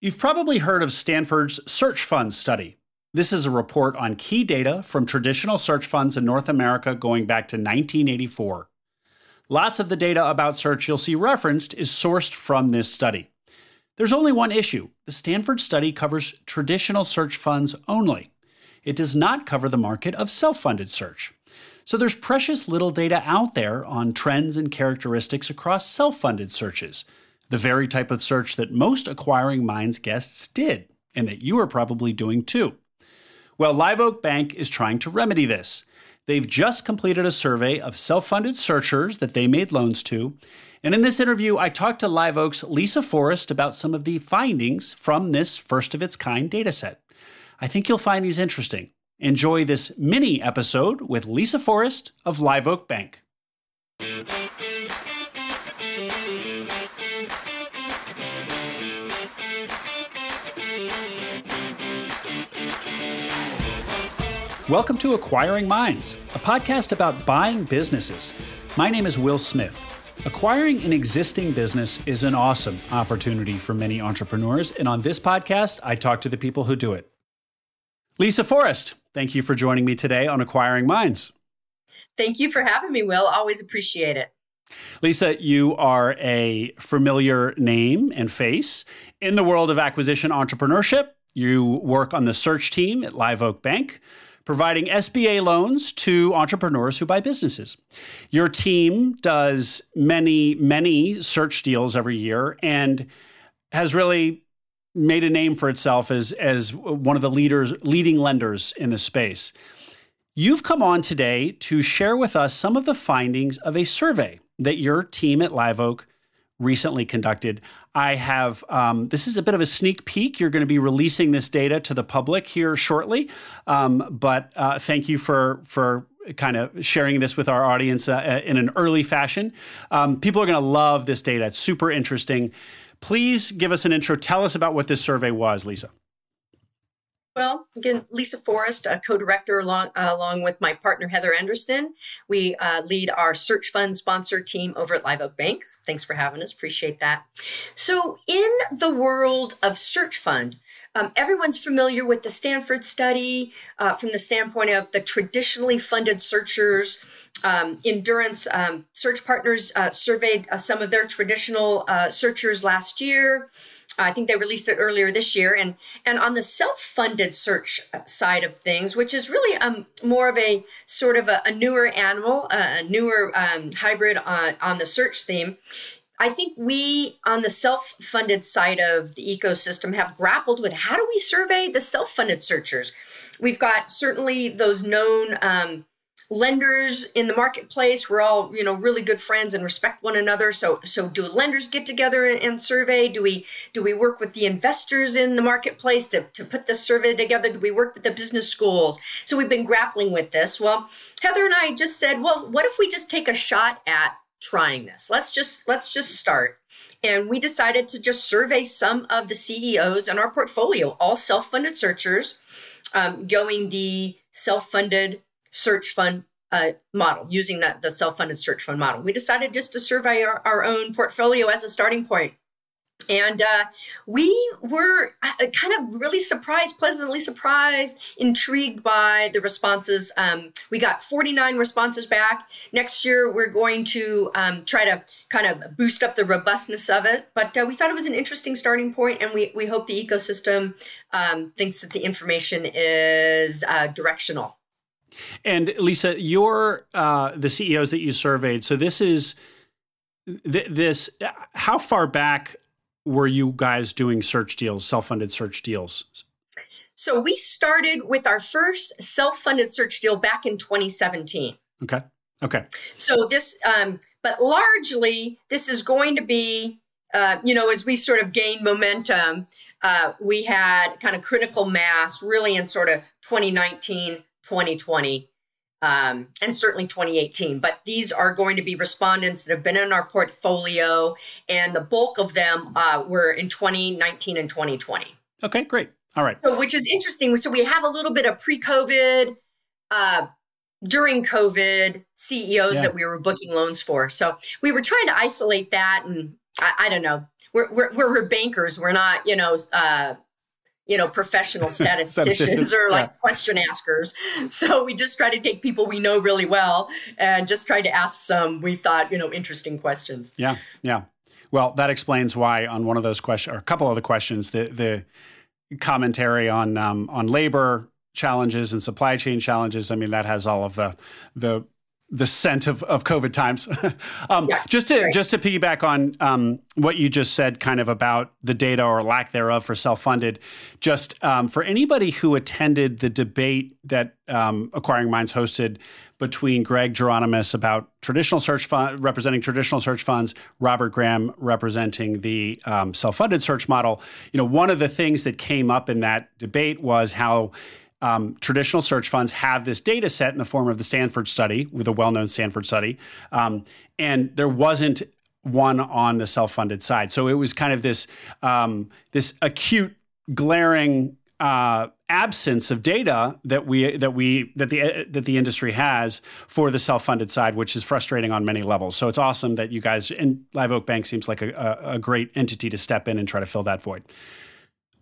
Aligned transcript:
You've 0.00 0.16
probably 0.16 0.58
heard 0.58 0.84
of 0.84 0.92
Stanford's 0.92 1.58
Search 1.68 2.04
Fund 2.04 2.32
Study. 2.32 2.76
This 3.12 3.32
is 3.32 3.44
a 3.44 3.50
report 3.50 3.96
on 3.96 4.14
key 4.14 4.44
data 4.44 4.84
from 4.84 5.04
traditional 5.04 5.58
search 5.58 5.86
funds 5.86 6.16
in 6.16 6.24
North 6.24 6.48
America 6.48 6.94
going 6.94 7.26
back 7.26 7.48
to 7.48 7.56
1984. 7.56 8.68
Lots 9.48 9.80
of 9.80 9.88
the 9.88 9.96
data 9.96 10.24
about 10.30 10.56
search 10.56 10.86
you'll 10.86 10.98
see 10.98 11.16
referenced 11.16 11.74
is 11.74 11.90
sourced 11.90 12.32
from 12.32 12.68
this 12.68 12.88
study. 12.88 13.32
There's 13.96 14.12
only 14.12 14.30
one 14.30 14.52
issue 14.52 14.90
the 15.04 15.10
Stanford 15.10 15.58
study 15.58 15.90
covers 15.90 16.34
traditional 16.46 17.04
search 17.04 17.36
funds 17.36 17.74
only. 17.88 18.30
It 18.84 18.94
does 18.94 19.16
not 19.16 19.46
cover 19.46 19.68
the 19.68 19.76
market 19.76 20.14
of 20.14 20.30
self 20.30 20.60
funded 20.60 20.90
search. 20.90 21.34
So 21.84 21.96
there's 21.96 22.14
precious 22.14 22.68
little 22.68 22.92
data 22.92 23.20
out 23.26 23.54
there 23.56 23.84
on 23.84 24.12
trends 24.12 24.56
and 24.56 24.70
characteristics 24.70 25.50
across 25.50 25.90
self 25.90 26.16
funded 26.18 26.52
searches, 26.52 27.04
the 27.50 27.58
very 27.58 27.88
type 27.88 28.10
of 28.10 28.22
search 28.22 28.56
that 28.56 28.72
most 28.72 29.08
Acquiring 29.08 29.64
Minds 29.64 29.98
guests 29.98 30.48
did, 30.48 30.88
and 31.14 31.26
that 31.28 31.42
you 31.42 31.58
are 31.58 31.66
probably 31.66 32.12
doing 32.12 32.44
too. 32.44 32.76
Well, 33.56 33.74
Live 33.74 34.00
Oak 34.00 34.22
Bank 34.22 34.54
is 34.54 34.68
trying 34.68 34.98
to 35.00 35.10
remedy 35.10 35.44
this. 35.44 35.84
They've 36.26 36.46
just 36.46 36.84
completed 36.84 37.24
a 37.24 37.30
survey 37.30 37.80
of 37.80 37.96
self 37.96 38.26
funded 38.26 38.56
searchers 38.56 39.18
that 39.18 39.34
they 39.34 39.46
made 39.46 39.72
loans 39.72 40.02
to. 40.04 40.36
And 40.84 40.94
in 40.94 41.00
this 41.00 41.18
interview, 41.18 41.56
I 41.58 41.70
talked 41.70 42.00
to 42.00 42.08
Live 42.08 42.38
Oak's 42.38 42.62
Lisa 42.62 43.02
Forrest 43.02 43.50
about 43.50 43.74
some 43.74 43.94
of 43.94 44.04
the 44.04 44.18
findings 44.18 44.92
from 44.92 45.32
this 45.32 45.56
first 45.56 45.94
of 45.94 46.02
its 46.02 46.14
kind 46.16 46.50
dataset. 46.50 46.96
I 47.60 47.66
think 47.66 47.88
you'll 47.88 47.98
find 47.98 48.24
these 48.24 48.38
interesting. 48.38 48.90
Enjoy 49.18 49.64
this 49.64 49.98
mini 49.98 50.40
episode 50.40 51.00
with 51.00 51.26
Lisa 51.26 51.58
Forrest 51.58 52.12
of 52.24 52.38
Live 52.38 52.68
Oak 52.68 52.86
Bank. 52.86 53.22
Welcome 64.68 64.98
to 64.98 65.14
Acquiring 65.14 65.66
Minds, 65.66 66.16
a 66.34 66.38
podcast 66.38 66.92
about 66.92 67.24
buying 67.24 67.64
businesses. 67.64 68.34
My 68.76 68.90
name 68.90 69.06
is 69.06 69.18
Will 69.18 69.38
Smith. 69.38 69.82
Acquiring 70.26 70.82
an 70.82 70.92
existing 70.92 71.52
business 71.52 72.06
is 72.06 72.22
an 72.22 72.34
awesome 72.34 72.78
opportunity 72.90 73.56
for 73.56 73.72
many 73.72 73.98
entrepreneurs, 74.02 74.72
and 74.72 74.86
on 74.86 75.00
this 75.00 75.18
podcast, 75.18 75.80
I 75.82 75.94
talk 75.94 76.20
to 76.20 76.28
the 76.28 76.36
people 76.36 76.64
who 76.64 76.76
do 76.76 76.92
it. 76.92 77.10
Lisa 78.18 78.44
Forrest, 78.44 78.92
thank 79.14 79.34
you 79.34 79.40
for 79.40 79.54
joining 79.54 79.86
me 79.86 79.94
today 79.94 80.26
on 80.26 80.42
Acquiring 80.42 80.86
Minds. 80.86 81.32
Thank 82.18 82.38
you 82.38 82.50
for 82.50 82.62
having 82.62 82.92
me, 82.92 83.02
Will. 83.02 83.24
Always 83.24 83.62
appreciate 83.62 84.18
it. 84.18 84.34
Lisa, 85.00 85.42
you 85.42 85.76
are 85.76 86.14
a 86.18 86.72
familiar 86.72 87.54
name 87.56 88.12
and 88.14 88.30
face 88.30 88.84
in 89.18 89.34
the 89.34 89.44
world 89.44 89.70
of 89.70 89.78
acquisition 89.78 90.30
entrepreneurship. 90.30 91.08
You 91.32 91.64
work 91.64 92.12
on 92.12 92.26
the 92.26 92.34
search 92.34 92.70
team 92.70 93.02
at 93.02 93.14
Live 93.14 93.40
Oak 93.40 93.62
Bank 93.62 94.02
providing 94.48 94.86
SBA 94.86 95.44
loans 95.44 95.92
to 95.92 96.34
entrepreneurs 96.34 96.96
who 96.98 97.04
buy 97.04 97.20
businesses. 97.20 97.76
Your 98.30 98.48
team 98.48 99.12
does 99.20 99.82
many, 99.94 100.54
many 100.54 101.20
search 101.20 101.62
deals 101.62 101.94
every 101.94 102.16
year 102.16 102.56
and 102.62 103.04
has 103.72 103.94
really 103.94 104.40
made 104.94 105.22
a 105.22 105.28
name 105.28 105.54
for 105.54 105.68
itself 105.68 106.10
as, 106.10 106.32
as 106.32 106.72
one 106.72 107.14
of 107.14 107.20
the 107.20 107.30
leaders, 107.30 107.74
leading 107.82 108.16
lenders 108.16 108.72
in 108.78 108.88
the 108.88 108.96
space. 108.96 109.52
You've 110.34 110.62
come 110.62 110.82
on 110.82 111.02
today 111.02 111.52
to 111.52 111.82
share 111.82 112.16
with 112.16 112.34
us 112.34 112.54
some 112.54 112.74
of 112.74 112.86
the 112.86 112.94
findings 112.94 113.58
of 113.58 113.76
a 113.76 113.84
survey 113.84 114.40
that 114.58 114.78
your 114.78 115.02
team 115.02 115.42
at 115.42 115.52
Live 115.52 115.78
Oak 115.78 116.06
recently 116.58 117.04
conducted. 117.04 117.60
I 117.94 118.16
have, 118.16 118.64
um, 118.68 119.08
this 119.08 119.26
is 119.26 119.36
a 119.36 119.42
bit 119.42 119.54
of 119.54 119.60
a 119.60 119.66
sneak 119.66 120.04
peek. 120.04 120.40
You're 120.40 120.50
going 120.50 120.62
to 120.62 120.66
be 120.66 120.78
releasing 120.78 121.30
this 121.30 121.48
data 121.48 121.80
to 121.80 121.94
the 121.94 122.04
public 122.04 122.46
here 122.46 122.76
shortly. 122.76 123.30
Um, 123.66 124.06
but 124.10 124.52
uh, 124.56 124.78
thank 124.78 125.08
you 125.08 125.18
for, 125.18 125.60
for 125.64 126.06
kind 126.36 126.56
of 126.56 126.84
sharing 126.84 127.20
this 127.20 127.36
with 127.36 127.48
our 127.48 127.64
audience 127.64 128.08
uh, 128.08 128.42
in 128.44 128.56
an 128.56 128.70
early 128.76 129.02
fashion. 129.02 129.52
Um, 129.90 130.20
people 130.20 130.42
are 130.42 130.46
going 130.46 130.60
to 130.60 130.66
love 130.66 131.06
this 131.06 131.22
data. 131.22 131.46
It's 131.46 131.58
super 131.58 131.90
interesting. 131.90 132.52
Please 133.00 133.52
give 133.52 133.72
us 133.72 133.84
an 133.84 133.92
intro. 133.92 134.16
Tell 134.16 134.44
us 134.44 134.54
about 134.54 134.74
what 134.74 134.88
this 134.88 135.00
survey 135.00 135.30
was, 135.30 135.64
Lisa. 135.64 135.90
Well, 137.38 137.68
again, 137.76 138.04
Lisa 138.10 138.36
Forrest, 138.38 138.84
a 138.84 139.00
co-director 139.06 139.60
along 139.60 139.90
uh, 139.94 140.08
along 140.10 140.42
with 140.42 140.60
my 140.60 140.74
partner 140.74 141.06
Heather 141.06 141.32
Anderson. 141.32 141.94
We 142.26 142.56
uh, 142.56 142.82
lead 142.82 143.10
our 143.10 143.32
search 143.32 143.68
fund 143.68 143.94
sponsor 143.94 144.40
team 144.40 144.74
over 144.74 144.96
at 144.96 145.04
Live 145.04 145.20
Oak 145.20 145.36
Banks. 145.36 145.78
Thanks 145.86 146.02
for 146.02 146.14
having 146.14 146.42
us. 146.42 146.52
Appreciate 146.52 146.98
that. 146.98 147.26
So, 147.76 148.18
in 148.26 148.50
the 148.72 148.92
world 148.92 149.54
of 149.62 149.78
search 149.78 150.16
fund, 150.18 150.56
um, 150.96 151.12
everyone's 151.14 151.58
familiar 151.58 152.04
with 152.04 152.24
the 152.24 152.28
Stanford 152.28 152.84
study 152.84 153.52
uh, 153.78 153.94
from 153.94 154.10
the 154.10 154.18
standpoint 154.18 154.70
of 154.70 154.90
the 154.90 155.00
traditionally 155.00 155.78
funded 155.78 156.20
searchers. 156.20 156.98
Um, 157.44 157.78
Endurance 157.84 158.48
um, 158.50 158.86
Search 158.94 159.24
Partners 159.24 159.70
uh, 159.76 159.90
surveyed 159.90 160.48
uh, 160.50 160.56
some 160.56 160.82
of 160.82 160.90
their 160.90 161.04
traditional 161.04 161.84
uh, 161.86 162.10
searchers 162.10 162.64
last 162.64 163.00
year. 163.00 163.48
I 163.98 164.12
think 164.12 164.28
they 164.28 164.36
released 164.36 164.68
it 164.68 164.76
earlier 164.76 165.10
this 165.10 165.34
year, 165.34 165.54
and 165.54 165.76
and 166.06 166.18
on 166.18 166.34
the 166.34 166.42
self-funded 166.42 167.34
search 167.34 167.80
side 168.06 168.44
of 168.44 168.54
things, 168.54 168.96
which 168.96 169.12
is 169.12 169.30
really 169.30 169.56
um, 169.58 169.86
more 170.02 170.28
of 170.28 170.38
a 170.38 170.64
sort 170.86 171.16
of 171.16 171.28
a, 171.28 171.42
a 171.44 171.50
newer 171.50 171.86
animal, 171.88 172.46
a 172.50 172.82
newer 172.82 173.32
um, 173.34 173.70
hybrid 173.72 174.16
on, 174.18 174.54
on 174.60 174.78
the 174.78 174.86
search 174.86 175.22
theme. 175.22 175.56
I 176.20 176.30
think 176.30 176.54
we, 176.56 177.18
on 177.24 177.42
the 177.42 177.50
self 177.50 177.94
funded 178.00 178.44
side 178.44 178.80
of 178.80 179.14
the 179.14 179.22
ecosystem, 179.22 179.94
have 179.94 180.16
grappled 180.16 180.60
with 180.60 180.72
how 180.72 180.96
do 180.96 181.06
we 181.08 181.18
survey 181.18 181.70
the 181.70 181.80
self 181.80 182.10
funded 182.10 182.42
searchers? 182.42 182.92
We've 183.40 183.58
got 183.58 183.90
certainly 183.90 184.48
those 184.48 184.82
known 184.82 185.38
um, 185.42 185.84
lenders 186.30 187.04
in 187.14 187.26
the 187.26 187.34
marketplace. 187.34 188.08
We're 188.08 188.20
all 188.20 188.54
you 188.54 188.64
know 188.64 188.74
really 188.74 189.02
good 189.02 189.20
friends 189.20 189.54
and 189.54 189.64
respect 189.64 190.02
one 190.02 190.16
another. 190.16 190.52
So 190.52 190.80
so 190.84 191.08
do 191.08 191.26
lenders 191.26 191.68
get 191.68 191.86
together 191.86 192.26
and, 192.26 192.60
survey? 192.60 193.08
Do 193.08 193.22
we 193.22 193.46
do 193.72 193.82
we 193.82 193.94
work 193.94 194.20
with 194.20 194.34
the 194.34 194.46
investors 194.46 195.14
in 195.14 195.36
the 195.36 195.42
marketplace 195.42 196.08
to, 196.08 196.24
to 196.32 196.44
put 196.44 196.66
this 196.66 196.80
survey 196.80 197.14
together? 197.14 197.52
Do 197.52 197.60
we 197.60 197.70
work 197.70 197.94
with 197.94 198.02
the 198.02 198.10
business 198.10 198.48
schools? 198.48 198.98
So 199.24 199.36
we've 199.36 199.48
been 199.48 199.64
grappling 199.64 200.12
with 200.12 200.30
this. 200.30 200.60
Well 200.60 200.90
heather 201.22 201.44
and 201.44 201.54
i 201.54 201.74
just 201.74 201.98
said 201.98 202.22
well 202.22 202.48
what 202.48 202.64
if 202.64 202.78
we 202.78 202.88
just 202.88 203.10
take 203.10 203.26
a 203.26 203.34
shot 203.34 203.82
at 203.86 204.14
trying 204.40 204.86
this? 204.86 205.10
Let's 205.10 205.32
just 205.32 205.62
let's 205.66 205.92
just 205.92 206.16
start. 206.16 206.58
And 207.02 207.28
we 207.28 207.38
decided 207.38 207.88
to 207.88 208.00
just 208.00 208.28
survey 208.28 208.64
some 208.64 209.06
of 209.10 209.28
the 209.28 209.34
ceos 209.34 210.08
in 210.08 210.18
our 210.18 210.30
portfolio 210.30 210.96
all 211.00 211.16
self-funded 211.16 211.78
searchers 211.78 212.40
um, 212.94 213.26
going 213.26 213.68
the 213.68 214.16
self-funded 214.32 215.22
search 215.50 215.88
fund 215.88 216.24
uh, 216.50 216.70
model 216.94 217.26
using 217.28 217.60
that 217.60 217.82
the 217.82 217.90
self-funded 217.90 218.40
search 218.40 218.62
fund 218.62 218.78
model. 218.78 219.02
We 219.02 219.12
decided 219.12 219.52
just 219.52 219.72
to 219.72 219.80
survey 219.80 220.22
our, 220.22 220.40
our 220.44 220.64
own 220.64 220.94
portfolio 220.94 221.48
as 221.48 221.64
a 221.64 221.68
starting 221.68 222.04
point. 222.04 222.34
And 223.08 223.40
uh, 223.40 223.64
we 224.06 224.52
were 224.60 225.12
uh, 225.22 225.46
kind 225.54 225.72
of 225.78 226.00
really 226.00 226.20
surprised, 226.20 226.78
pleasantly 226.78 227.20
surprised, 227.20 227.98
intrigued 228.18 228.82
by 228.82 229.30
the 229.32 229.40
responses. 229.40 230.10
Um, 230.16 230.52
we 230.70 230.78
got 230.78 231.02
49 231.02 231.56
responses 231.56 232.06
back. 232.06 232.50
Next 232.72 233.04
year, 233.04 233.32
we're 233.32 233.48
going 233.48 233.84
to 233.86 234.30
um, 234.34 234.64
try 234.64 234.84
to 234.84 235.04
kind 235.30 235.46
of 235.46 235.76
boost 235.76 236.02
up 236.02 236.16
the 236.16 236.24
robustness 236.24 236.90
of 236.90 237.06
it. 237.06 237.28
But 237.34 237.56
uh, 237.56 237.64
we 237.66 237.76
thought 237.76 237.90
it 237.90 237.94
was 237.94 238.06
an 238.06 238.14
interesting 238.14 238.54
starting 238.54 238.92
point, 238.92 239.22
and 239.22 239.32
we, 239.32 239.52
we 239.54 239.66
hope 239.66 239.86
the 239.86 240.04
ecosystem 240.04 240.74
um, 241.12 241.52
thinks 241.56 241.80
that 241.80 241.90
the 241.90 242.00
information 242.00 242.66
is 242.66 243.64
uh, 243.66 243.86
directional 243.86 244.57
and 245.44 245.72
Lisa, 245.78 246.20
you're 246.20 246.86
uh, 246.94 247.32
the 247.36 247.48
CEOs 247.48 247.90
that 247.90 248.00
you 248.00 248.12
surveyed. 248.12 248.64
So 248.64 248.76
this 248.76 249.00
is 249.00 249.34
th- 250.50 250.68
this. 250.70 251.10
How 251.54 251.78
far 251.78 252.06
back 252.06 252.56
were 253.04 253.26
you 253.26 253.54
guys 253.56 253.92
doing 253.92 254.22
search 254.22 254.56
deals, 254.56 254.84
self-funded 254.84 255.32
search 255.32 255.62
deals? 255.62 256.04
So 256.94 257.20
we 257.20 257.36
started 257.36 258.08
with 258.08 258.26
our 258.26 258.40
first 258.40 259.00
self-funded 259.00 259.72
search 259.72 260.00
deal 260.00 260.16
back 260.16 260.44
in 260.44 260.58
2017. 260.58 261.56
Okay. 261.84 262.02
Okay. 262.42 262.64
So 262.96 263.26
this, 263.28 263.56
um, 263.64 263.98
but 264.22 264.42
largely, 264.42 265.38
this 265.48 265.68
is 265.68 265.82
going 265.82 266.16
to 266.16 266.22
be, 266.22 266.80
uh, 267.14 267.40
you 267.42 267.54
know, 267.54 267.70
as 267.70 267.84
we 267.84 267.96
sort 267.96 268.20
of 268.20 268.32
gain 268.32 268.62
momentum, 268.62 269.46
uh, 269.82 270.12
we 270.20 270.44
had 270.44 270.96
kind 271.00 271.16
of 271.16 271.22
critical 271.22 271.64
mass 271.64 272.22
really 272.22 272.56
in 272.56 272.66
sort 272.66 272.88
of 272.88 273.00
2019, 273.22 274.22
2020 274.48 275.28
um, 275.82 276.28
and 276.42 276.54
certainly 276.54 276.86
2018. 276.86 277.60
But 277.60 277.80
these 277.84 278.10
are 278.12 278.34
going 278.34 278.56
to 278.56 278.62
be 278.62 278.74
respondents 278.74 279.44
that 279.44 279.54
have 279.54 279.62
been 279.62 279.76
in 279.76 279.92
our 279.92 280.06
portfolio, 280.06 281.14
and 281.48 281.74
the 281.74 281.80
bulk 281.80 282.18
of 282.18 282.34
them 282.34 282.72
uh, 282.74 283.04
were 283.06 283.32
in 283.32 283.48
2019 283.48 284.36
and 284.36 284.48
2020. 284.48 285.06
Okay, 285.42 285.64
great. 285.64 285.90
All 286.16 286.24
right. 286.24 286.38
So, 286.44 286.58
which 286.58 286.74
is 286.74 286.86
interesting. 286.86 287.36
So 287.36 287.50
we 287.50 287.64
have 287.64 287.84
a 287.84 287.88
little 287.88 288.12
bit 288.12 288.26
of 288.26 288.40
pre-COVID, 288.40 289.36
uh, 289.90 290.26
during 290.84 291.24
COVID 291.24 292.04
CEOs 292.14 292.76
yeah. 292.76 292.82
that 292.82 292.94
we 292.94 293.04
were 293.04 293.18
booking 293.18 293.52
loans 293.52 293.82
for. 293.82 294.08
So 294.08 294.36
we 294.62 294.70
were 294.70 294.80
trying 294.80 295.06
to 295.06 295.16
isolate 295.16 295.72
that, 295.72 296.04
and 296.06 296.34
I, 296.60 296.72
I 296.78 296.88
don't 296.88 297.02
know. 297.02 297.26
we're, 297.52 297.72
we're, 297.72 297.94
we're 297.94 298.26
bankers. 298.26 298.78
We're 298.78 298.92
not, 298.92 299.26
you 299.26 299.34
know, 299.34 299.58
uh, 299.72 300.14
you 300.88 300.96
know, 300.96 301.06
professional 301.06 301.70
statisticians 301.82 302.72
or 302.72 302.90
like 302.90 303.10
yeah. 303.10 303.16
question 303.20 303.58
askers. 303.58 304.14
So 304.48 304.84
we 304.84 304.94
just 304.94 305.16
try 305.16 305.30
to 305.30 305.38
take 305.38 305.62
people 305.62 305.86
we 305.86 306.00
know 306.00 306.18
really 306.18 306.46
well 306.46 306.88
and 307.18 307.46
just 307.46 307.66
try 307.66 307.80
to 307.80 307.90
ask 307.90 308.24
some 308.24 308.60
we 308.60 308.74
thought, 308.76 309.12
you 309.12 309.18
know, 309.18 309.32
interesting 309.32 309.78
questions. 309.78 310.34
Yeah, 310.36 310.56
yeah. 310.82 311.02
Well, 311.50 311.72
that 311.72 311.90
explains 311.90 312.36
why 312.36 312.66
on 312.66 312.84
one 312.84 312.96
of 312.96 313.02
those 313.02 313.20
questions, 313.20 313.54
or 313.54 313.58
a 313.58 313.62
couple 313.62 313.88
of 313.88 313.94
the 313.94 314.02
questions, 314.02 314.50
the 314.50 314.64
the 314.64 315.04
commentary 315.80 316.48
on 316.48 316.76
um, 316.76 317.08
on 317.10 317.26
labor 317.26 317.88
challenges 318.14 318.72
and 318.72 318.82
supply 318.82 319.16
chain 319.16 319.40
challenges. 319.40 319.90
I 319.90 319.94
mean, 319.94 320.10
that 320.10 320.24
has 320.24 320.46
all 320.46 320.64
of 320.64 320.74
the 320.74 320.96
the 321.36 321.64
the 322.10 322.26
scent 322.26 322.66
of, 322.66 322.82
of 322.84 323.04
COVID 323.04 323.32
times. 323.32 323.68
um, 324.30 324.48
yeah, 324.48 324.62
just 324.66 324.88
to 324.88 325.10
just 325.12 325.30
to 325.30 325.38
piggyback 325.38 325.82
on 325.82 326.12
um, 326.20 326.58
what 326.74 326.96
you 326.96 327.08
just 327.08 327.34
said, 327.34 327.60
kind 327.60 327.80
of 327.80 327.88
about 327.88 328.32
the 328.42 328.54
data 328.54 328.82
or 328.82 329.02
lack 329.02 329.32
thereof 329.32 329.64
for 329.64 329.74
self 329.74 330.00
funded. 330.00 330.38
Just 330.80 331.22
um, 331.22 331.48
for 331.48 331.62
anybody 331.62 332.10
who 332.10 332.34
attended 332.34 333.00
the 333.00 333.10
debate 333.10 333.76
that 333.84 334.14
um, 334.28 334.70
Acquiring 334.72 335.10
Minds 335.10 335.32
hosted 335.32 335.78
between 336.18 336.62
Greg 336.62 336.94
Geronemus 336.94 337.54
about 337.54 337.90
traditional 338.00 338.40
search 338.40 338.66
fund 338.66 339.02
representing 339.02 339.40
traditional 339.40 339.80
search 339.80 340.02
funds, 340.02 340.34
Robert 340.60 340.90
Graham 340.90 341.32
representing 341.36 342.22
the 342.22 342.58
um, 342.64 342.94
self 342.94 343.16
funded 343.16 343.42
search 343.42 343.68
model. 343.68 344.00
You 344.32 344.38
know, 344.38 344.44
one 344.44 344.70
of 344.70 344.78
the 344.78 344.88
things 344.88 345.24
that 345.24 345.36
came 345.36 345.70
up 345.70 345.90
in 345.90 346.00
that 346.00 346.36
debate 346.38 346.80
was 346.80 347.12
how 347.12 347.52
um, 348.02 348.36
traditional 348.40 348.82
search 348.82 349.08
funds 349.08 349.32
have 349.32 349.64
this 349.64 349.80
data 349.80 350.08
set 350.08 350.32
in 350.32 350.38
the 350.38 350.44
form 350.44 350.68
of 350.68 350.78
the 350.78 350.84
Stanford 350.84 351.28
study, 351.28 351.66
with 351.72 351.88
a 351.88 351.92
well 351.92 352.10
known 352.10 352.28
Stanford 352.28 352.66
study. 352.66 352.98
Um, 353.32 353.64
and 353.98 354.34
there 354.36 354.48
wasn't 354.48 355.02
one 355.42 355.80
on 355.80 356.18
the 356.18 356.26
self 356.26 356.52
funded 356.52 356.82
side. 356.82 357.10
So 357.12 357.28
it 357.28 357.34
was 357.34 357.52
kind 357.52 357.72
of 357.72 357.82
this, 357.82 358.06
um, 358.42 358.90
this 359.12 359.34
acute, 359.42 359.94
glaring 360.34 361.16
uh, 361.40 361.88
absence 362.08 362.70
of 362.70 362.82
data 362.82 363.38
that 363.44 363.66
we 363.66 363.96
that 363.96 364.14
we 364.14 364.52
that 364.56 364.70
the 364.70 365.06
that 365.10 365.24
the 365.24 365.36
industry 365.36 365.72
has 365.72 366.20
for 366.24 366.70
the 366.70 366.78
self-funded 366.78 367.30
side, 367.30 367.54
which 367.54 367.76
is 367.76 367.82
frustrating 367.82 368.32
on 368.32 368.44
many 368.44 368.62
levels. 368.62 368.96
So 368.96 369.08
it's 369.08 369.18
awesome 369.18 369.54
that 369.56 369.70
you 369.70 369.80
guys 369.80 370.10
and 370.10 370.44
Live 370.54 370.72
Oak 370.72 370.86
Bank 370.86 371.06
seems 371.06 371.28
like 371.28 371.42
a, 371.42 371.50
a, 371.50 371.94
a 371.94 371.98
great 371.98 372.30
entity 372.34 372.68
to 372.70 372.76
step 372.76 373.08
in 373.08 373.18
and 373.18 373.28
try 373.28 373.40
to 373.40 373.46
fill 373.46 373.62
that 373.64 373.80
void 373.82 374.02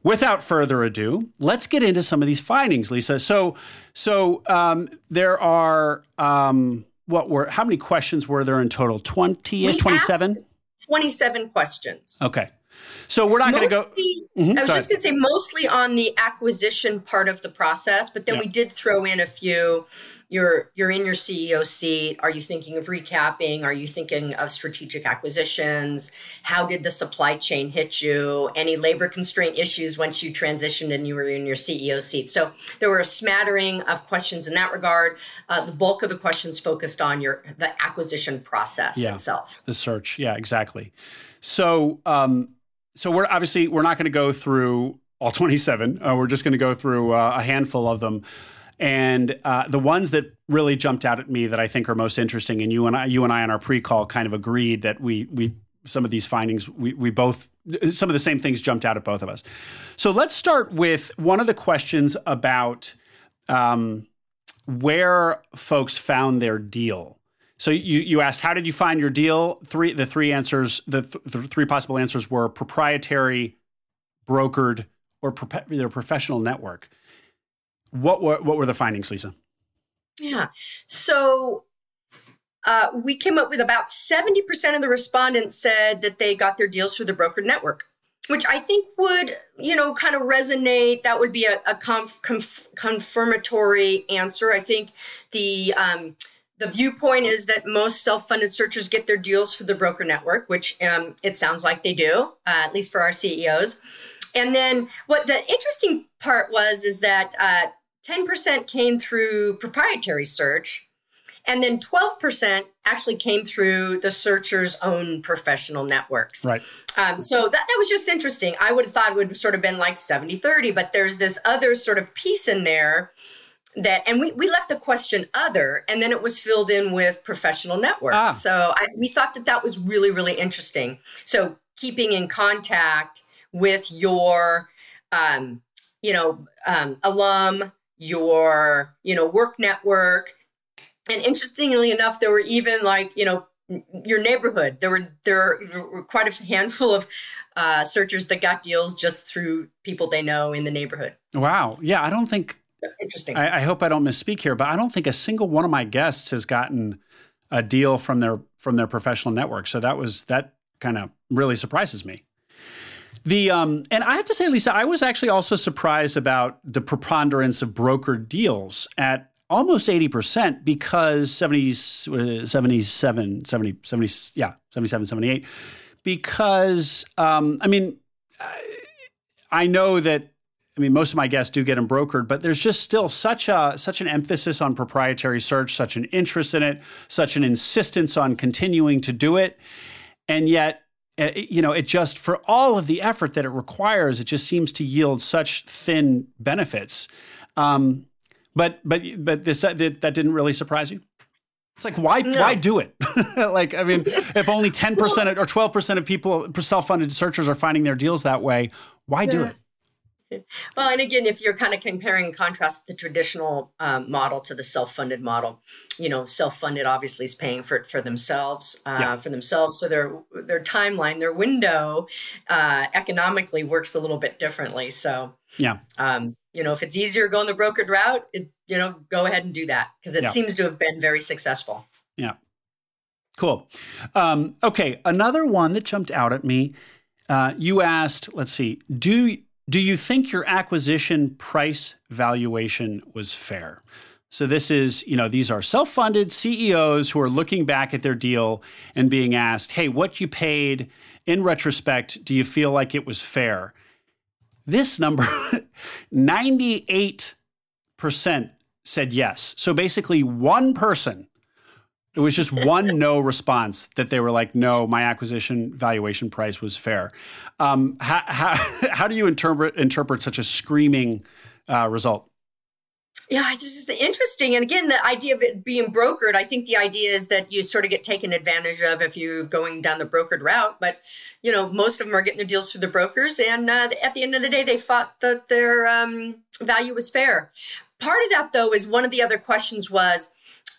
without 0.07 0.41
further 0.41 0.85
ado, 0.85 1.29
let's 1.41 1.67
get 1.67 1.83
into 1.83 2.01
some 2.01 2.23
of 2.23 2.27
these 2.29 2.39
findings, 2.39 2.93
Lisa. 2.93 3.19
So, 3.19 3.57
so 3.93 4.41
um, 4.47 4.89
there 5.11 5.39
are 5.41 6.05
um, 6.17 6.87
what 7.07 7.29
were 7.29 7.51
how 7.51 7.65
many 7.65 7.77
questions 7.77 8.29
were 8.29 8.45
there 8.45 8.61
in 8.61 8.69
total? 8.69 9.01
Twenty 9.01 9.67
ish, 9.67 9.77
twenty 9.77 9.99
seven. 9.99 10.45
Twenty 10.87 11.11
seven 11.11 11.51
questions. 11.51 12.19
Okay. 12.23 12.49
So 13.09 13.27
we're 13.27 13.39
not 13.39 13.53
going 13.53 13.69
to 13.69 13.75
go. 13.75 13.85
Mm-hmm, 14.37 14.59
I 14.59 14.63
was 14.63 14.71
go 14.71 14.77
just 14.77 14.89
going 14.89 14.97
to 14.97 15.03
say 15.03 15.13
mostly 15.13 15.67
on 15.67 15.95
the 15.97 16.17
acquisition 16.19 17.01
part 17.01 17.29
of 17.29 17.43
the 17.43 17.49
process, 17.49 18.11
but 18.11 18.27
then 18.27 18.37
yeah. 18.37 18.43
we 18.43 18.49
did 18.49 18.71
throw 18.71 19.05
in 19.05 19.19
a 19.19 19.27
few 19.27 19.87
you're 20.29 20.73
you're 20.75 20.91
in 20.91 21.05
your 21.05 21.15
CEO 21.15 21.65
seat. 21.65 22.19
Are 22.21 22.31
you 22.31 22.41
thinking 22.41 22.77
of 22.77 22.87
recapping? 22.87 23.63
Are 23.63 23.73
you 23.73 23.87
thinking 23.87 24.35
of 24.35 24.51
strategic 24.51 25.07
acquisitions? 25.07 26.11
How 26.43 26.67
did 26.67 26.83
the 26.83 26.91
supply 26.91 27.37
chain 27.37 27.71
hit 27.71 28.03
you? 28.03 28.51
Any 28.57 28.77
labor 28.77 29.09
constraint 29.09 29.57
issues 29.57 29.97
once 29.97 30.23
you 30.23 30.33
transitioned 30.33 30.93
and 30.93 31.07
you 31.07 31.15
were 31.15 31.29
in 31.29 31.47
your 31.47 31.57
CEO 31.57 32.03
seat? 32.03 32.29
So 32.29 32.53
there 32.81 32.91
were 32.91 32.99
a 32.99 33.05
smattering 33.05 33.83
of 33.83 34.05
questions 34.07 34.49
in 34.49 34.55
that 34.55 34.73
regard. 34.73 35.19
Uh, 35.49 35.65
the 35.65 35.73
bulk 35.73 36.03
of 36.03 36.09
the 36.09 36.19
questions 36.19 36.59
focused 36.59 37.01
on 37.01 37.21
your 37.21 37.45
the 37.59 37.71
acquisition 37.83 38.41
process 38.41 38.99
yeah, 38.99 39.15
itself. 39.15 39.63
The 39.65 39.75
search, 39.75 40.19
yeah, 40.19 40.35
exactly. 40.35 40.93
So 41.41 42.01
um, 42.05 42.49
so 42.97 43.13
we're 43.13 43.27
obviously 43.27 43.69
we're 43.69 43.83
not 43.83 43.97
going 43.97 44.07
to 44.07 44.11
go 44.11 44.33
through 44.33 44.99
all 45.19 45.31
27. 45.31 46.03
Uh, 46.03 46.17
we're 46.17 46.27
just 46.27 46.45
going 46.45 46.53
to 46.53 46.59
go 46.59 46.75
through 46.75 47.13
uh, 47.13 47.37
a 47.39 47.43
handful 47.43 47.89
of 47.89 48.01
them. 48.01 48.23
And 48.79 49.39
uh, 49.45 49.69
the 49.69 49.79
ones 49.79 50.11
that 50.11 50.35
really 50.49 50.77
jumped 50.77 51.05
out 51.05 51.19
at 51.19 51.31
me 51.31 51.47
that 51.47 51.59
I 51.59 51.67
think 51.67 51.89
are 51.89 51.95
most 51.95 52.19
interesting, 52.19 52.61
and 52.61 52.73
you 52.73 52.87
and 52.87 52.97
I, 52.97 53.07
you 53.07 53.25
and 53.25 53.33
I 53.33 53.43
on 53.43 53.51
our 53.51 53.59
pre-call 53.59 54.07
kind 54.07 54.27
of 54.27 54.33
agreed 54.33 54.83
that 54.83 55.01
we 55.01 55.27
we 55.31 55.55
some 55.85 56.05
of 56.05 56.11
these 56.11 56.27
findings 56.27 56.69
we 56.69 56.93
we 56.93 57.11
both 57.11 57.49
some 57.91 58.09
of 58.09 58.13
the 58.13 58.19
same 58.19 58.39
things 58.39 58.61
jumped 58.61 58.85
out 58.85 58.97
at 58.97 59.05
both 59.05 59.23
of 59.23 59.29
us. 59.29 59.43
So 59.97 60.11
let's 60.11 60.35
start 60.35 60.73
with 60.73 61.11
one 61.17 61.41
of 61.41 61.47
the 61.47 61.55
questions 61.55 62.17
about 62.27 62.95
um, 63.49 64.07
where 64.67 65.43
folks 65.55 65.97
found 65.97 66.43
their 66.43 66.59
deal. 66.59 67.19
So 67.59 67.71
you 67.71 68.01
you 68.01 68.21
asked 68.21 68.43
how 68.43 68.53
did 68.53 68.67
you 68.67 68.73
find 68.73 69.01
your 69.01 69.11
deal? 69.11 69.61
Three 69.65 69.93
the 69.95 70.07
three 70.07 70.33
answers 70.33 70.83
the, 70.87 71.03
th- 71.03 71.25
the 71.25 71.43
three 71.43 71.65
possible 71.65 71.97
answers 71.97 72.31
were 72.31 72.49
proprietary, 72.51 73.57
brokered, 74.29 74.87
or 75.23 75.33
their 75.69 75.89
professional 75.89 76.41
network. 76.41 76.91
What 78.01 78.23
were 78.23 78.41
what 78.43 78.57
were 78.57 78.67
the 78.67 78.75
findings, 78.75 79.11
Lisa? 79.11 79.35
Yeah. 80.21 80.49
So 80.87 81.65
uh, 82.67 82.91
we 82.95 83.17
came 83.17 83.39
up 83.39 83.49
with 83.49 83.61
about 83.61 83.87
70% 83.87 84.75
of 84.75 84.81
the 84.81 84.89
respondents 84.89 85.57
said 85.57 86.03
that 86.03 86.19
they 86.19 86.35
got 86.35 86.59
their 86.59 86.67
deals 86.67 86.97
through 86.97 87.07
the 87.07 87.13
broker 87.13 87.41
network, 87.41 87.85
which 88.27 88.45
I 88.47 88.59
think 88.59 88.89
would, 88.99 89.37
you 89.57 89.77
know, 89.77 89.95
kind 89.95 90.17
of 90.17 90.23
resonate. 90.23 91.03
That 91.05 91.21
would 91.21 91.33
be 91.33 91.45
a, 91.45 91.61
a 91.67 91.77
conf, 91.77 92.21
conf, 92.23 92.69
confirmatory 92.75 94.05
answer. 94.11 94.53
I 94.53 94.61
think 94.61 94.91
the 95.31 95.75
um, 95.75 96.17
the 96.59 96.67
viewpoint 96.67 97.27
is 97.27 97.47
that 97.47 97.67
most 97.67 98.03
self-funded 98.03 98.53
searchers 98.53 98.89
get 98.89 99.07
their 99.07 99.19
deals 99.19 99.55
through 99.55 99.67
the 99.67 99.75
broker 99.75 100.05
network, 100.05 100.49
which 100.49 100.77
um, 100.83 101.15
it 101.23 101.37
sounds 101.37 101.63
like 101.63 101.83
they 101.83 101.93
do, 101.93 102.33
uh, 102.47 102.63
at 102.65 102.73
least 102.73 102.91
for 102.91 103.03
our 103.03 103.13
CEOs. 103.13 103.81
And 104.35 104.55
then 104.55 104.89
what 105.07 105.27
the 105.27 105.39
interesting 105.49 106.07
part 106.19 106.51
was 106.51 106.85
is 106.85 107.01
that 107.01 107.35
uh, 107.39 107.67
10% 108.09 108.67
came 108.67 108.99
through 108.99 109.57
proprietary 109.57 110.25
search, 110.25 110.89
and 111.47 111.63
then 111.63 111.79
12% 111.79 112.63
actually 112.85 113.17
came 113.17 113.45
through 113.45 114.01
the 114.01 114.11
searcher's 114.11 114.77
own 114.83 115.23
professional 115.23 115.85
networks. 115.85 116.45
Right. 116.45 116.63
Um, 116.97 117.21
so 117.21 117.43
that, 117.43 117.53
that 117.53 117.75
was 117.79 117.89
just 117.89 118.09
interesting. 118.09 118.55
I 118.61 118.73
would 118.73 118.85
have 118.85 118.93
thought 118.93 119.11
it 119.11 119.17
would 119.17 119.29
have 119.29 119.37
sort 119.37 119.55
of 119.55 119.63
been 119.63 119.79
like 119.79 119.97
70 119.97 120.37
30, 120.37 120.73
but 120.73 120.93
there's 120.93 121.19
this 121.19 121.39
other 121.45 121.75
sort 121.75 121.99
of 121.99 122.13
piece 122.15 122.49
in 122.49 122.65
there 122.65 123.13
that, 123.77 124.03
and 124.09 124.21
we, 124.21 124.33
we 124.33 124.51
left 124.51 124.69
the 124.69 124.77
question 124.77 125.27
other, 125.35 125.85
and 125.89 126.01
then 126.03 126.11
it 126.11 126.23
was 126.23 126.39
filled 126.39 126.71
in 126.71 126.93
with 126.93 127.23
professional 127.23 127.77
networks. 127.77 128.17
Ah. 128.17 128.33
So 128.33 128.73
I, 128.75 128.87
we 128.97 129.09
thought 129.09 129.35
that 129.35 129.47
that 129.47 129.63
was 129.63 129.79
really, 129.79 130.11
really 130.11 130.35
interesting. 130.35 130.99
So 131.25 131.57
keeping 131.77 132.13
in 132.13 132.27
contact 132.27 133.23
with 133.53 133.93
your, 133.93 134.69
um, 135.13 135.63
you 136.03 136.13
know, 136.13 136.47
um, 136.67 136.99
alum, 137.03 137.73
your 137.99 138.95
you 139.03 139.15
know 139.15 139.27
work 139.27 139.59
network. 139.59 140.33
And 141.09 141.23
interestingly 141.23 141.91
enough 141.91 142.21
there 142.21 142.31
were 142.31 142.41
even 142.41 142.83
like 142.83 143.17
you 143.17 143.25
know 143.25 143.47
your 144.05 144.21
neighborhood. 144.21 144.79
There 144.81 144.91
were 144.91 145.09
there 145.25 145.59
were 145.93 146.03
quite 146.03 146.29
a 146.29 146.45
handful 146.47 146.95
of 146.95 147.07
uh, 147.57 147.85
searchers 147.85 148.27
that 148.29 148.41
got 148.41 148.63
deals 148.63 148.95
just 148.95 149.27
through 149.27 149.69
people 149.83 150.09
they 150.09 150.23
know 150.23 150.53
in 150.53 150.65
the 150.65 150.71
neighborhood. 150.71 151.15
Wow. 151.35 151.79
Yeah 151.81 152.03
i 152.03 152.11
don't 152.11 152.27
think 152.27 152.61
interesting. 153.01 153.37
I, 153.37 153.57
I 153.57 153.61
hope 153.61 153.83
i 153.83 153.89
don't 153.89 154.05
misspeak 154.05 154.41
here 154.41 154.55
but 154.55 154.69
i 154.69 154.77
don't 154.77 154.93
think 154.93 155.09
a 155.09 155.13
single 155.13 155.49
one 155.49 155.65
of 155.65 155.71
my 155.71 155.83
guests 155.83 156.31
has 156.31 156.45
gotten 156.45 157.01
a 157.51 157.63
deal 157.63 157.99
from 157.99 158.21
their 158.21 158.41
from 158.59 158.77
their 158.77 158.87
professional 158.87 159.33
network. 159.33 159.67
So 159.67 159.81
that 159.81 159.97
was 159.97 160.25
that 160.25 160.55
kind 160.81 160.99
of 160.99 161.11
really 161.31 161.57
surprises 161.57 162.05
me 162.05 162.25
the 163.25 163.51
um, 163.51 163.85
and 163.91 164.05
I 164.05 164.17
have 164.17 164.25
to 164.27 164.35
say, 164.35 164.49
Lisa, 164.49 164.75
I 164.75 164.85
was 164.85 165.03
actually 165.03 165.31
also 165.31 165.57
surprised 165.57 166.17
about 166.17 166.59
the 166.65 166.81
preponderance 166.81 167.63
of 167.63 167.71
brokered 167.71 168.29
deals 168.29 168.87
at 168.99 169.33
almost 169.49 169.89
80% 169.89 170.65
because 170.65 171.31
70, 171.31 171.73
77, 171.73 173.45
70, 173.45 173.77
70, 173.83 174.13
yeah, 174.35 174.55
77, 174.71 175.07
78. 175.07 175.47
Because, 176.03 177.05
um, 177.17 177.59
I 177.61 177.69
mean, 177.69 177.97
I 179.51 179.67
know 179.67 180.01
that, 180.01 180.33
I 180.77 180.81
mean, 180.81 180.93
most 180.93 181.13
of 181.13 181.17
my 181.17 181.27
guests 181.27 181.51
do 181.51 181.65
get 181.65 181.77
them 181.77 181.89
brokered, 181.89 182.29
but 182.29 182.43
there's 182.43 182.61
just 182.61 182.81
still 182.81 183.09
such 183.09 183.49
a 183.49 183.75
such 183.77 184.01
an 184.01 184.09
emphasis 184.09 184.61
on 184.61 184.75
proprietary 184.75 185.41
search, 185.41 185.75
such 185.75 185.97
an 185.97 186.05
interest 186.07 186.55
in 186.55 186.63
it, 186.63 186.83
such 187.09 187.37
an 187.37 187.43
insistence 187.43 188.17
on 188.17 188.37
continuing 188.37 189.01
to 189.01 189.13
do 189.13 189.37
it. 189.37 189.59
And 190.29 190.49
yet, 190.49 190.75
uh, 190.75 190.86
you 191.19 191.63
know, 191.63 191.73
it 191.73 191.87
just 191.87 192.19
for 192.19 192.41
all 192.47 192.79
of 192.79 192.87
the 192.87 193.01
effort 193.01 193.35
that 193.35 193.45
it 193.45 193.51
requires, 193.51 194.21
it 194.21 194.25
just 194.25 194.47
seems 194.47 194.73
to 194.73 194.85
yield 194.85 195.21
such 195.21 195.65
thin 195.65 196.29
benefits. 196.39 197.09
Um, 197.57 198.07
but 198.55 198.81
but 198.85 199.03
but 199.19 199.43
this 199.45 199.63
that, 199.63 199.79
that 199.79 200.15
didn't 200.15 200.33
really 200.33 200.53
surprise 200.53 200.91
you. 200.91 201.01
It's 201.77 201.85
like 201.85 201.97
why 201.97 202.21
no. 202.21 202.41
why 202.41 202.55
do 202.55 202.79
it? 202.79 202.95
like 203.37 203.75
I 203.75 203.85
mean, 203.85 204.05
if 204.07 204.49
only 204.49 204.71
ten 204.71 204.97
percent 204.97 205.39
or 205.39 205.47
twelve 205.47 205.73
percent 205.73 205.99
of 205.99 206.07
people 206.07 206.49
self 206.61 206.89
funded 206.89 207.13
searchers 207.13 207.49
are 207.49 207.55
finding 207.55 207.85
their 207.85 207.95
deals 207.95 208.23
that 208.25 208.43
way, 208.43 208.71
why 209.07 209.23
yeah. 209.23 209.31
do 209.31 209.45
it? 209.45 209.57
Well, 210.77 210.89
and 210.89 211.01
again, 211.01 211.25
if 211.27 211.41
you're 211.41 211.55
kind 211.55 211.73
of 211.73 211.81
comparing 211.81 212.27
and 212.27 212.35
contrast 212.35 212.87
the 212.87 212.95
traditional 212.95 213.73
um, 213.79 214.11
model 214.11 214.41
to 214.41 214.55
the 214.55 214.65
self-funded 214.65 215.21
model, 215.21 215.63
you 215.99 216.09
know, 216.09 216.25
self-funded 216.25 216.85
obviously 216.85 217.25
is 217.25 217.35
paying 217.35 217.63
for 217.63 217.77
it 217.77 217.87
for 217.87 218.03
themselves, 218.03 218.81
uh, 218.87 218.97
yeah. 218.99 219.17
for 219.17 219.31
themselves. 219.31 219.79
So 219.79 219.89
their 219.89 220.13
their 220.47 220.63
timeline, 220.63 221.19
their 221.19 221.33
window, 221.33 222.09
uh, 222.49 222.87
economically 222.93 223.63
works 223.63 223.95
a 223.95 224.01
little 224.01 224.19
bit 224.19 224.39
differently. 224.39 224.91
So 224.91 225.35
yeah, 225.59 225.79
um, 225.99 226.35
you 226.53 226.65
know, 226.65 226.73
if 226.73 226.83
it's 226.83 226.97
easier 226.97 227.29
going 227.29 227.47
the 227.47 227.55
brokered 227.55 227.89
route, 227.89 228.27
it, 228.33 228.51
you 228.67 228.79
know, 228.79 228.97
go 229.09 229.27
ahead 229.27 229.45
and 229.45 229.55
do 229.55 229.67
that 229.67 229.91
because 230.01 230.17
it 230.17 230.25
yeah. 230.25 230.31
seems 230.31 230.55
to 230.57 230.65
have 230.65 230.79
been 230.79 231.01
very 231.01 231.21
successful. 231.21 231.87
Yeah. 232.17 232.35
Cool. 233.37 233.69
Um, 234.15 234.57
okay, 234.63 235.01
another 235.05 235.45
one 235.45 235.75
that 235.75 235.85
jumped 235.85 236.11
out 236.11 236.33
at 236.33 236.43
me. 236.43 236.75
Uh, 237.29 237.53
you 237.59 237.83
asked, 237.83 238.35
let's 238.35 238.53
see, 238.53 238.81
do 238.89 239.37
do 239.69 239.81
you 239.81 239.97
think 239.97 240.31
your 240.31 240.47
acquisition 240.47 241.35
price 241.37 241.97
valuation 242.11 243.01
was 243.15 243.35
fair? 243.35 243.83
So 244.29 244.47
this 244.47 244.71
is, 244.71 245.07
you 245.07 245.17
know, 245.17 245.29
these 245.29 245.51
are 245.51 245.63
self-funded 245.63 246.31
CEOs 246.31 247.11
who 247.11 247.21
are 247.21 247.31
looking 247.31 247.65
back 247.65 247.95
at 247.95 248.03
their 248.03 248.15
deal 248.15 248.63
and 248.95 249.11
being 249.11 249.35
asked, 249.35 249.73
"Hey, 249.73 249.89
what 249.89 250.21
you 250.21 250.29
paid 250.29 250.91
in 251.27 251.43
retrospect, 251.43 252.25
do 252.25 252.35
you 252.35 252.45
feel 252.45 252.71
like 252.71 252.95
it 252.95 253.07
was 253.07 253.21
fair?" 253.21 253.75
This 254.67 254.99
number 254.99 255.27
98% 256.13 258.51
said 258.85 259.13
yes. 259.13 259.55
So 259.57 259.75
basically 259.75 260.23
one 260.23 260.75
person 260.75 261.29
it 262.17 262.21
was 262.21 262.35
just 262.35 262.51
one 262.51 262.99
no 262.99 263.21
response 263.21 263.87
that 263.97 264.09
they 264.09 264.21
were 264.21 264.31
like, 264.31 264.55
no, 264.55 264.87
my 264.87 265.03
acquisition 265.03 265.73
valuation 265.73 266.31
price 266.31 266.63
was 266.63 266.77
fair. 266.77 267.13
Um, 267.61 267.99
how, 268.01 268.23
how, 268.27 268.55
how 268.93 269.07
do 269.07 269.15
you 269.15 269.27
interpret 269.27 269.77
interpret 269.77 270.23
such 270.23 270.39
a 270.39 270.45
screaming 270.45 271.23
uh, 271.69 271.89
result? 271.91 272.29
Yeah, 273.29 273.53
it's 273.53 273.65
just 273.65 273.91
interesting. 273.91 274.55
And 274.55 274.63
again, 274.63 274.87
the 274.87 275.05
idea 275.05 275.35
of 275.35 275.43
it 275.43 275.65
being 275.65 275.87
brokered, 275.87 276.37
I 276.37 276.45
think 276.45 276.67
the 276.67 276.77
idea 276.77 277.11
is 277.11 277.27
that 277.29 277.51
you 277.51 277.65
sort 277.65 277.85
of 277.85 277.91
get 277.91 278.05
taken 278.05 278.33
advantage 278.33 278.81
of 278.81 279.03
if 279.03 279.17
you're 279.17 279.43
going 279.43 279.83
down 279.83 279.99
the 279.99 280.07
brokered 280.07 280.43
route. 280.43 280.79
But, 280.79 281.01
you 281.43 281.51
know, 281.51 281.69
most 281.69 282.01
of 282.01 282.07
them 282.07 282.15
are 282.15 282.23
getting 282.23 282.39
their 282.39 282.47
deals 282.47 282.71
through 282.71 282.83
the 282.83 282.89
brokers. 282.89 283.41
And 283.41 283.69
uh, 283.69 283.89
at 284.01 284.15
the 284.15 284.23
end 284.23 284.37
of 284.37 284.43
the 284.43 284.49
day, 284.49 284.63
they 284.63 284.77
thought 284.77 285.21
that 285.21 285.49
their 285.49 285.89
um, 285.89 286.37
value 286.61 286.95
was 286.95 287.11
fair. 287.11 287.51
Part 287.99 288.23
of 288.25 288.31
that, 288.31 288.53
though, 288.53 288.73
is 288.73 288.87
one 288.87 289.05
of 289.05 289.11
the 289.11 289.23
other 289.23 289.39
questions 289.39 289.91
was 289.91 290.29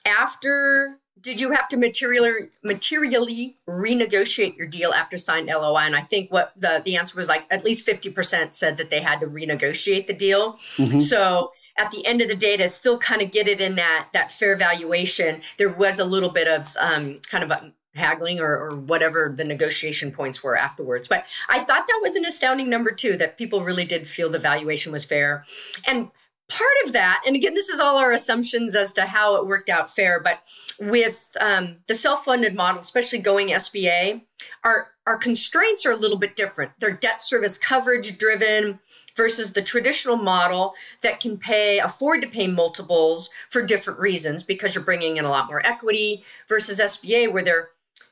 after 0.06 1.00
did 1.22 1.40
you 1.40 1.52
have 1.52 1.68
to 1.70 1.78
materially 1.78 2.50
materially 2.64 3.58
renegotiate 3.68 4.58
your 4.58 4.68
deal 4.68 4.94
after 4.94 5.18
signed 5.18 5.48
LOI? 5.48 5.82
And 5.82 5.96
I 5.96 6.02
think 6.02 6.32
what 6.32 6.54
the 6.56 6.82
the 6.84 6.98
answer 6.98 7.16
was 7.16 7.28
like 7.28 7.46
at 7.50 7.64
least 7.64 7.86
fifty 7.86 8.10
percent 8.10 8.56
said 8.56 8.78
that 8.78 8.90
they 8.90 9.02
had 9.02 9.20
to 9.22 9.28
renegotiate 9.28 10.08
the 10.08 10.14
deal. 10.14 10.54
Mm-hmm. 10.78 11.00
So 11.00 11.52
at 11.78 11.92
the 11.92 12.06
end 12.06 12.22
of 12.22 12.28
the 12.28 12.36
day, 12.36 12.58
to 12.58 12.70
still 12.70 12.98
kind 12.98 13.22
of 13.22 13.32
get 13.32 13.48
it 13.48 13.62
in 13.62 13.76
that 13.76 14.08
that 14.14 14.32
fair 14.32 14.56
valuation, 14.56 15.42
there 15.58 15.70
was 15.70 16.00
a 16.00 16.06
little 16.06 16.30
bit 16.30 16.48
of 16.48 16.68
um, 16.80 17.20
kind 17.30 17.44
of 17.44 17.52
a 17.52 17.74
haggling 17.96 18.40
or, 18.40 18.58
or 18.58 18.78
whatever 18.78 19.34
the 19.36 19.44
negotiation 19.44 20.12
points 20.12 20.44
were 20.44 20.56
afterwards. 20.56 21.08
But 21.08 21.26
I 21.50 21.60
thought 21.60 21.88
that 21.88 22.00
was 22.02 22.16
an 22.16 22.26
astounding 22.26 22.70
number 22.70 22.92
too. 22.92 23.18
That 23.18 23.38
people 23.38 23.64
really 23.64 23.86
did 23.86 24.08
feel 24.08 24.30
the 24.30 24.40
valuation 24.40 24.92
was 24.92 25.06
fair, 25.06 25.46
and 25.86 26.12
part 26.50 26.70
of 26.86 26.94
that, 26.94 27.22
and 27.26 27.36
again, 27.36 27.54
this 27.54 27.70
is 27.70 27.80
all 27.80 27.98
our 27.98 28.12
assumptions 28.12 28.76
as 28.76 28.94
to 28.94 29.02
how 29.02 29.36
it 29.36 29.46
worked 29.46 29.70
out 29.70 29.94
fair, 29.94 30.20
but 30.20 30.40
with 30.80 31.28
um, 31.40 31.78
the 31.88 31.94
self-funded 31.94 32.56
model, 32.56 32.80
especially 32.80 33.20
going 33.20 33.50
SBA, 33.50 34.22
our 34.64 34.90
our 35.06 35.18
constraints 35.18 35.86
are 35.86 35.92
a 35.92 35.98
little 35.98 36.18
bit 36.18 36.36
different. 36.36 36.72
They're 36.80 36.92
debt 36.92 37.22
service 37.22 37.58
coverage 37.58 38.18
driven 38.18 38.80
versus 39.16 39.54
the 39.54 39.62
traditional 39.62 40.18
model 40.18 40.76
that 41.02 41.20
can 41.20 41.38
pay 41.38 41.80
afford 41.80 42.22
to 42.22 42.28
pay 42.28 42.48
multiples 42.48 43.30
for 43.50 43.62
different 43.62 44.00
reasons 44.00 44.44
because 44.44 44.76
you're 44.76 44.84
bringing 44.84 45.18
in 45.18 45.26
a 45.26 45.30
lot 45.30 45.48
more 45.48 45.66
equity 45.66 46.24
versus 46.48 46.80
SBA 46.80 47.32
where 47.32 47.44
they're 47.44 47.70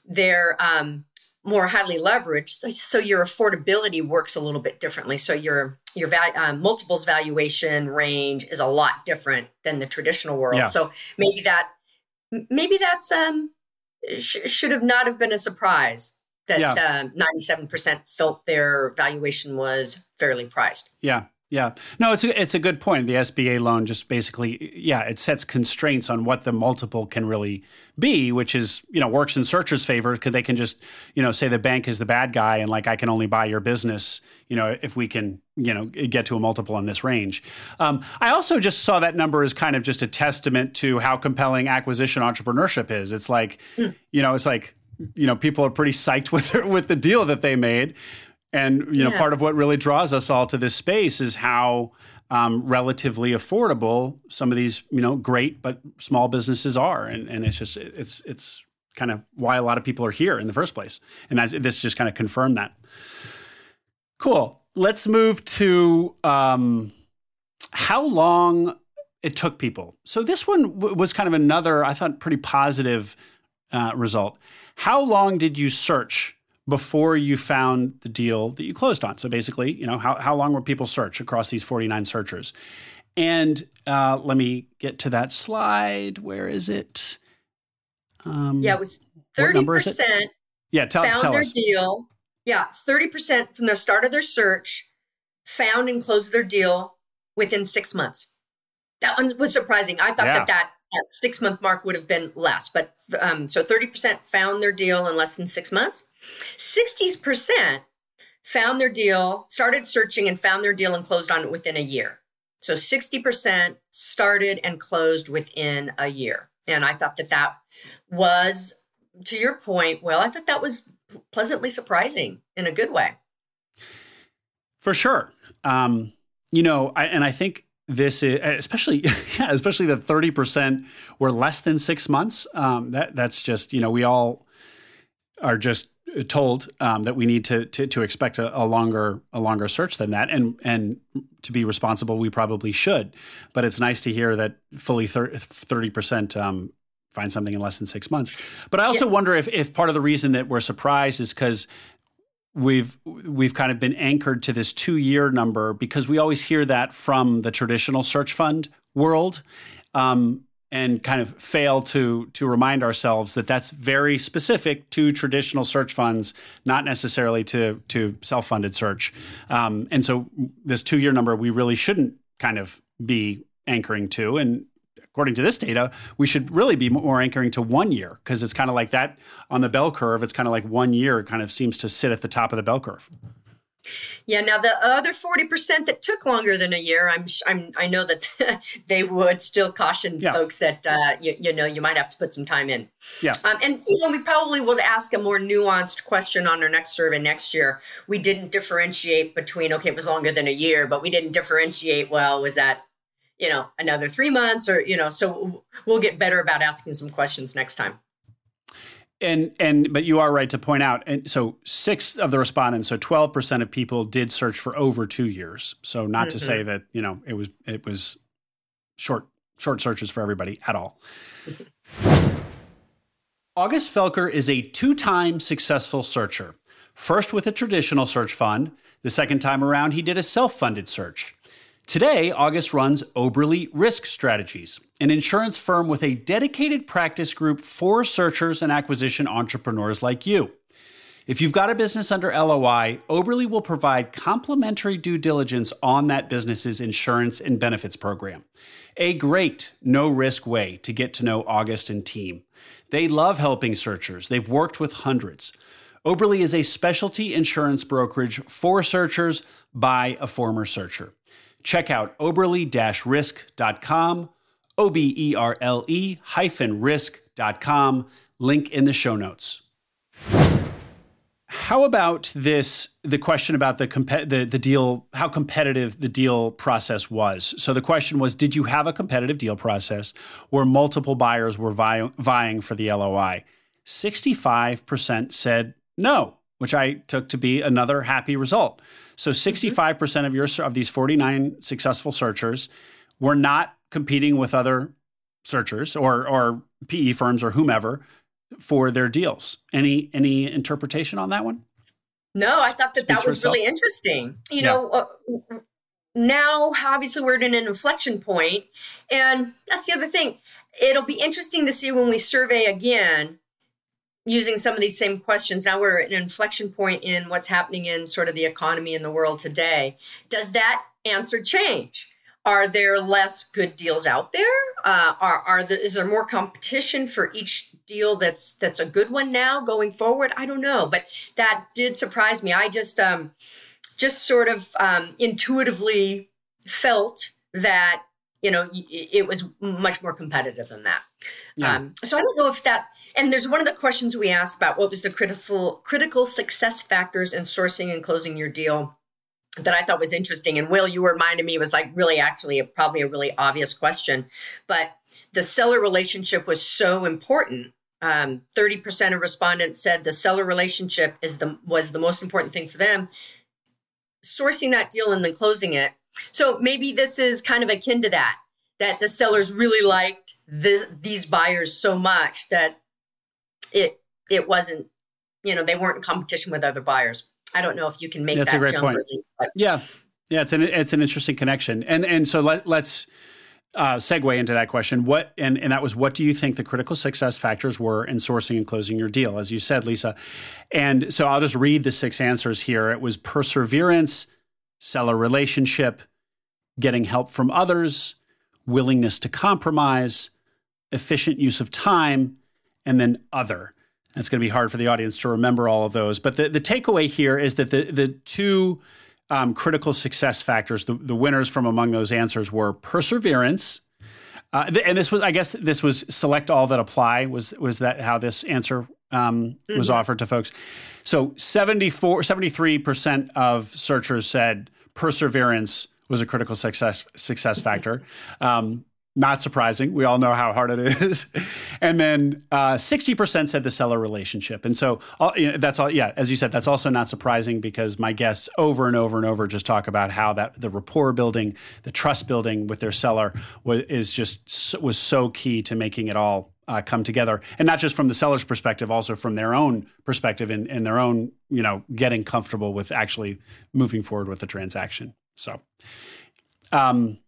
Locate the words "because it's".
178.22-178.52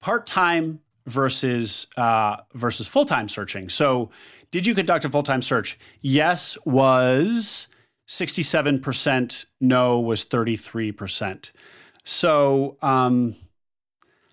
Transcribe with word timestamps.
part 0.00 0.26
time 0.26 0.80
versus 1.06 1.86
uh, 1.96 2.36
versus 2.54 2.88
full 2.88 3.04
time 3.04 3.28
searching. 3.28 3.68
So, 3.68 4.10
did 4.50 4.66
you 4.66 4.74
conduct 4.74 5.04
a 5.04 5.10
full 5.10 5.22
time 5.22 5.42
search? 5.42 5.78
Yes, 6.02 6.56
was 6.64 7.68
sixty 8.06 8.42
seven 8.42 8.80
percent. 8.80 9.46
No, 9.60 10.00
was 10.00 10.24
thirty 10.24 10.56
three 10.56 10.92
percent. 10.92 11.52
So, 12.04 12.78
um, 12.80 13.36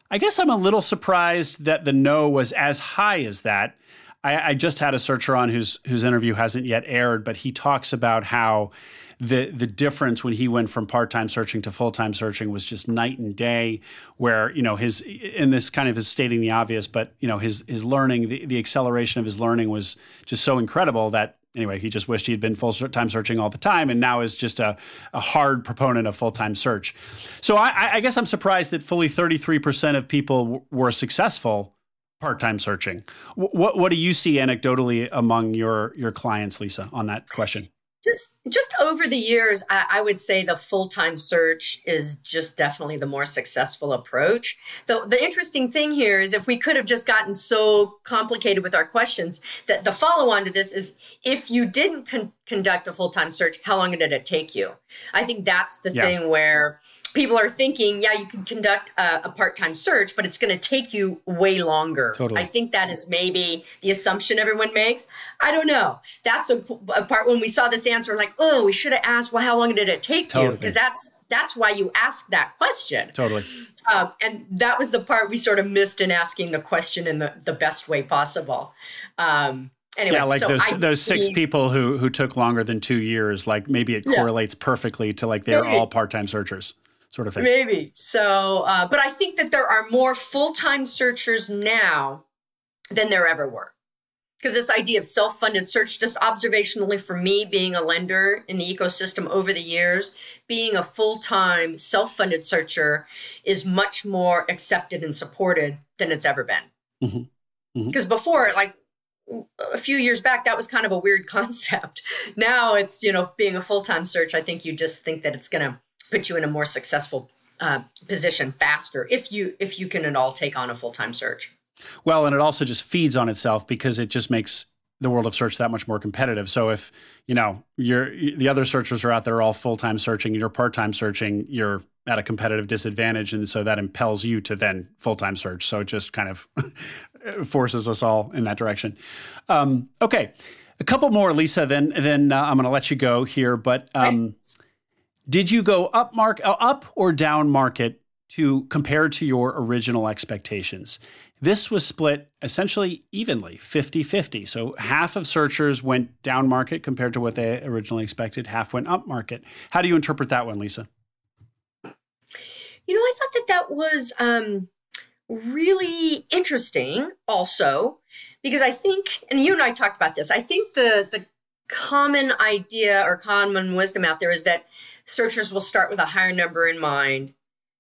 I 0.10 0.18
guess 0.18 0.40
I'm 0.40 0.50
a 0.50 0.56
little 0.56 0.82
surprised 0.82 1.66
that 1.66 1.84
the 1.84 1.94
no 1.94 2.30
was 2.30 2.52
as 2.54 2.80
high 2.80 3.24
as 3.24 3.42
that. 3.42 3.76
I, 4.24 4.50
I 4.50 4.54
just 4.54 4.80
had 4.80 4.94
a 4.94 5.00
searcher 5.00 5.36
on 5.36 5.50
whose 5.50 5.80
whose 5.88 6.04
interview 6.04 6.34
hasn't 6.34 6.66
yet 6.66 6.84
aired, 6.88 7.24
but 7.24 7.38
he 7.38 7.52
talks 7.52 7.94
about 7.94 8.24
how 8.24 8.72
the 9.20 9.50
the 9.52 9.68
difference 9.68 10.24
when 10.24 10.34
he 10.34 10.48
went 10.48 10.70
from 10.70 10.88
part 10.88 11.12
time 11.12 11.28
searching 11.28 11.62
to 11.64 11.72
full 11.72 11.92
time 11.92 12.14
searching 12.14 12.52
was 12.52 12.66
just 12.66 12.88
night 12.88 13.18
and 13.18 13.36
day. 13.36 13.82
Where 14.18 14.52
you 14.52 14.62
know 14.62 14.76
his 14.76 15.02
in 15.02 15.50
this 15.50 15.70
kind 15.70 15.90
of 15.90 15.98
is 15.98 16.08
stating 16.08 16.42
the 16.42 16.52
obvious, 16.52 16.88
but 16.88 17.14
you 17.20 17.28
know 17.28 17.38
his 17.38 17.64
his 17.68 17.84
learning, 17.84 18.30
the, 18.30 18.46
the 18.46 18.60
acceleration 18.60 19.20
of 19.20 19.26
his 19.26 19.40
learning 19.40 19.70
was 19.70 19.98
just 20.26 20.44
so 20.44 20.58
incredible 20.58 21.10
that 21.12 21.38
anyway, 21.56 21.80
he 21.80 21.90
just 21.90 22.08
wished 22.08 22.28
he'd 22.28 22.40
been 22.40 22.56
full 22.56 22.72
time 22.74 23.10
searching 23.10 23.40
all 23.40 23.50
the 23.50 23.58
time, 23.58 23.90
and 23.90 24.00
now 24.00 24.22
is 24.22 24.36
just 24.36 24.60
a, 24.60 24.78
a 25.14 25.20
hard 25.20 25.64
proponent 25.64 26.08
of 26.08 26.16
full 26.16 26.32
time 26.32 26.56
search. 26.56 26.96
So 27.42 27.56
I, 27.56 27.94
I, 27.94 28.00
guess 28.02 28.18
I'm 28.18 28.26
surprised 28.26 28.72
that 28.72 28.84
fully 28.84 29.08
33% 29.08 29.96
of 29.96 30.08
people 30.08 30.44
w- 30.44 30.62
were 30.72 30.92
successful 30.92 31.76
part-time 32.22 32.60
searching. 32.60 33.04
What 33.36 33.78
what 33.78 33.90
do 33.90 33.96
you 33.96 34.14
see 34.14 34.36
anecdotally 34.36 35.08
among 35.12 35.54
your 35.54 35.94
your 35.96 36.12
clients, 36.12 36.60
Lisa, 36.60 36.90
on 36.92 37.08
that 37.08 37.30
question? 37.30 37.70
Just 38.06 38.34
just 38.48 38.76
over 38.80 39.08
the 39.08 39.18
years, 39.18 39.64
I, 39.68 39.86
I 39.94 40.02
would 40.02 40.22
say 40.22 40.44
the 40.44 40.56
full-time 40.56 41.18
search 41.18 41.82
is 41.86 42.16
just 42.18 42.56
definitely 42.56 42.98
the 42.98 43.08
more 43.08 43.26
successful 43.26 43.94
approach. 43.94 44.60
The 44.86 45.06
the 45.08 45.22
interesting 45.24 45.72
thing 45.72 45.92
here 45.92 46.20
is 46.20 46.34
if 46.34 46.46
we 46.46 46.58
could 46.58 46.76
have 46.76 46.86
just 46.86 47.08
gotten 47.08 47.34
so 47.34 47.98
complicated 48.04 48.64
with 48.64 48.76
our 48.76 48.86
questions, 48.86 49.42
that 49.66 49.84
the 49.84 49.92
follow-on 49.92 50.46
to 50.46 50.52
this 50.52 50.72
is 50.72 50.96
if 51.24 51.50
you 51.50 51.66
didn't 51.66 52.08
con- 52.08 52.32
conduct 52.46 52.88
a 52.88 52.94
full-time 52.94 53.32
search, 53.32 53.58
how 53.64 53.76
long 53.78 53.92
did 53.92 54.12
it 54.12 54.24
take 54.24 54.54
you? 54.54 54.74
I 55.12 55.24
think 55.24 55.44
that's 55.44 55.80
the 55.80 55.92
yeah. 55.92 56.04
thing 56.04 56.30
where 56.30 56.80
people 57.16 57.38
are 57.38 57.50
thinking, 57.50 58.04
yeah, 58.04 58.14
you 58.14 58.28
can 58.28 58.44
conduct 58.44 58.92
a, 58.98 59.22
a 59.24 59.32
part-time 59.32 59.74
search, 59.74 60.16
but 60.16 60.26
it's 60.28 60.38
going 60.38 60.56
to 60.56 60.70
take 60.70 60.94
you 60.94 61.22
way 61.26 61.64
longer. 61.64 62.14
Totally. 62.16 62.40
I 62.40 62.46
think 62.46 62.72
that 62.74 62.92
is 62.92 63.10
maybe 63.10 63.66
the 63.82 63.90
assumption 63.90 64.38
everyone 64.38 64.74
makes. 64.74 65.08
I 65.42 65.52
don't 65.52 65.66
know. 65.66 66.00
That's 66.24 66.52
a, 66.52 66.58
a 66.96 67.04
part 67.04 67.26
when 67.26 67.40
we 67.40 67.48
saw 67.48 67.68
this 67.68 67.88
answer, 67.96 68.16
like, 68.16 68.34
oh, 68.38 68.66
we 68.66 68.72
should 68.72 68.92
have 68.92 69.02
asked, 69.04 69.32
well, 69.32 69.44
how 69.44 69.58
long 69.58 69.74
did 69.74 69.90
it 69.90 70.04
take 70.04 70.30
totally. 70.30 70.54
you? 70.54 70.60
Because 70.60 70.74
that's 70.74 71.12
that's 71.30 71.56
why 71.56 71.72
you 71.72 71.92
ask 71.96 72.28
that 72.30 72.54
question. 72.58 73.10
Totally. 73.14 73.44
Um, 73.92 74.14
and 74.22 74.46
that 74.52 74.78
was 74.78 74.92
the 74.92 75.00
part 75.00 75.30
we 75.30 75.38
sort 75.38 75.58
of 75.58 75.68
missed 75.68 76.02
in 76.02 76.12
asking 76.12 76.52
the 76.52 76.60
question 76.60 77.08
in 77.08 77.18
the, 77.18 77.34
the 77.46 77.54
best 77.54 77.88
way 77.90 78.04
possible. 78.04 78.74
Um, 79.18 79.72
Anyway, 79.98 80.18
yeah, 80.18 80.24
like 80.26 80.40
so 80.40 80.50
those 80.50 80.62
I, 80.70 80.76
those 80.76 81.02
six 81.02 81.30
people 81.30 81.70
who 81.70 81.98
who 81.98 82.10
took 82.10 82.36
longer 82.36 82.66
than 82.66 82.82
two 82.82 83.02
years, 83.02 83.48
like 83.48 83.70
maybe 83.70 83.96
it 83.96 84.04
correlates 84.04 84.54
yeah. 84.54 84.66
perfectly 84.66 85.14
to 85.14 85.26
like 85.26 85.46
they're 85.46 85.64
all 85.66 85.88
part 85.88 86.12
time 86.12 86.28
searchers 86.28 86.74
sort 87.16 87.30
of 87.30 87.34
thing. 87.34 87.46
Maybe. 87.46 87.92
So, 87.94 88.64
uh, 88.68 88.88
but 88.88 89.00
I 89.00 89.10
think 89.10 89.38
that 89.38 89.52
there 89.52 89.66
are 89.66 89.88
more 89.90 90.14
full 90.14 90.54
time 90.54 90.86
searchers 90.86 91.50
now 91.50 92.26
than 92.92 93.10
there 93.10 93.26
ever 93.26 93.48
were. 93.48 93.72
Because 94.38 94.54
this 94.54 94.70
idea 94.70 95.00
of 95.00 95.06
self 95.06 95.40
funded 95.40 95.70
search, 95.70 96.00
just 96.00 96.18
observationally 96.18 97.00
for 97.00 97.18
me, 97.18 97.46
being 97.46 97.76
a 97.76 97.82
lender 97.82 98.44
in 98.48 98.58
the 98.58 98.76
ecosystem 98.76 99.28
over 99.28 99.52
the 99.52 99.62
years, 99.62 100.12
being 100.48 100.76
a 100.76 100.84
full 100.84 101.18
time 101.18 101.78
self 101.78 102.16
funded 102.16 102.46
searcher 102.46 103.08
is 103.44 103.66
much 103.66 104.06
more 104.06 104.46
accepted 104.50 105.04
and 105.04 105.16
supported 105.16 105.78
than 105.98 106.12
it's 106.12 106.26
ever 106.26 106.44
been. 106.44 106.64
Because 107.00 107.16
mm-hmm. 107.16 107.80
mm-hmm. 107.80 108.10
before, 108.10 108.52
like 108.56 108.76
a 109.74 109.78
few 109.78 109.98
years 109.98 110.22
back, 110.22 110.46
that 110.46 110.58
was 110.58 110.68
kind 110.68 110.86
of 110.86 110.92
a 110.92 111.00
weird 111.00 111.26
concept. 111.28 112.02
Now 112.36 112.76
it's, 112.76 113.02
you 113.02 113.12
know, 113.12 113.32
being 113.38 113.56
a 113.56 113.62
full 113.62 113.82
time 113.82 114.06
search, 114.06 114.34
I 114.34 114.42
think 114.42 114.66
you 114.66 114.74
just 114.74 115.04
think 115.04 115.24
that 115.24 115.34
it's 115.34 115.48
going 115.48 115.64
to 115.64 115.80
put 116.12 116.30
you 116.30 116.38
in 116.38 116.44
a 116.44 116.48
more 116.48 116.66
successful 116.66 117.30
uh, 117.60 117.82
position 118.08 118.52
faster 118.52 119.08
if 119.10 119.32
you 119.32 119.56
if 119.60 119.80
you 119.80 119.88
can 119.88 120.04
at 120.04 120.16
all 120.16 120.34
take 120.34 120.58
on 120.58 120.70
a 120.70 120.76
full-time 120.76 121.14
search 121.14 121.55
well 122.04 122.26
and 122.26 122.36
it 122.36 122.42
also 122.42 122.66
just 122.66 122.84
feeds 122.84 123.16
on 123.16 123.30
itself 123.30 123.68
because 123.68 124.00
it 124.00 124.08
just 124.08 124.30
makes 124.30 124.66
the 125.02 125.10
world 125.10 125.26
of 125.26 125.36
search 125.36 125.58
that 125.58 125.72
much 125.72 125.88
more 125.88 126.00
competitive. 126.00 126.50
So 126.50 126.70
if 126.70 126.92
you 127.28 127.36
know 127.36 127.64
you're 127.78 128.10
the 128.16 128.48
other 128.48 128.66
searchers 128.66 129.04
are 129.04 129.12
out 129.12 129.26
there 129.26 129.42
all 129.42 129.54
full-time 129.54 129.98
searching 129.98 130.34
and 130.34 130.40
you're 130.40 130.50
part-time 130.50 130.94
searching 130.94 131.46
you're 131.50 131.84
at 132.08 132.20
a 132.20 132.24
competitive 132.24 132.68
disadvantage 132.68 133.34
and 133.34 133.50
so 133.50 133.64
that 133.64 133.80
impels 133.80 134.24
you 134.24 134.40
to 134.42 134.56
then 134.56 134.90
full-time 135.00 135.36
search. 135.36 135.66
So 135.66 135.82
it 135.82 135.86
just 135.86 136.14
kind 136.14 136.30
of 136.30 136.48
forces 137.48 137.88
us 137.88 138.04
all 138.04 138.32
in 138.34 138.44
that 138.46 138.58
direction. 138.58 138.98
Um, 139.50 139.90
okay 140.02 140.34
a 140.78 140.84
couple 140.84 141.10
more 141.10 141.32
lisa 141.32 141.66
then 141.66 141.94
then 141.98 142.34
uh, 142.34 142.44
i'm 142.44 142.58
going 142.58 142.66
to 142.66 142.70
let 142.70 142.92
you 142.92 142.98
go 142.98 143.24
here 143.24 143.56
but 143.56 143.88
um, 143.96 144.36
did 145.30 145.50
you 145.50 145.64
go 145.64 145.86
up 145.88 146.14
mark 146.14 146.42
uh, 146.44 146.56
up 146.60 146.86
or 146.96 147.14
down 147.14 147.50
market 147.50 148.02
to 148.36 148.66
compare 148.66 149.08
to 149.08 149.26
your 149.26 149.54
original 149.56 150.08
expectations? 150.08 151.00
This 151.42 151.70
was 151.70 151.86
split 151.86 152.32
essentially 152.42 153.04
evenly, 153.12 153.58
50-50. 153.58 154.48
So 154.48 154.76
half 154.78 155.16
of 155.16 155.28
searchers 155.28 155.84
went 155.84 156.22
down 156.24 156.48
market 156.48 156.82
compared 156.82 157.14
to 157.14 157.20
what 157.20 157.36
they 157.36 157.62
originally 157.62 158.04
expected, 158.04 158.48
half 158.48 158.74
went 158.74 158.88
up 158.88 159.08
market. 159.08 159.44
How 159.72 159.82
do 159.82 159.88
you 159.88 159.96
interpret 159.96 160.30
that 160.30 160.46
one, 160.46 160.60
Lisa? 160.60 160.88
You 161.84 162.94
know, 162.94 163.02
I 163.02 163.14
thought 163.18 163.34
that 163.34 163.48
that 163.48 163.72
was 163.72 164.14
um, 164.20 164.70
really 165.28 166.26
interesting 166.30 167.12
also 167.28 168.00
because 168.42 168.62
I 168.62 168.72
think, 168.72 169.24
and 169.30 169.44
you 169.44 169.54
and 169.54 169.62
I 169.62 169.72
talked 169.72 169.98
about 169.98 170.16
this, 170.16 170.32
I 170.32 170.42
think 170.42 170.74
the, 170.74 171.08
the 171.10 171.26
common 171.68 172.32
idea 172.40 173.04
or 173.06 173.18
common 173.18 173.76
wisdom 173.76 174.06
out 174.06 174.20
there 174.20 174.32
is 174.32 174.44
that 174.44 174.66
searchers 175.06 175.52
will 175.52 175.62
start 175.62 175.90
with 175.90 176.00
a 176.00 176.06
higher 176.06 176.32
number 176.32 176.68
in 176.68 176.80
mind. 176.80 177.34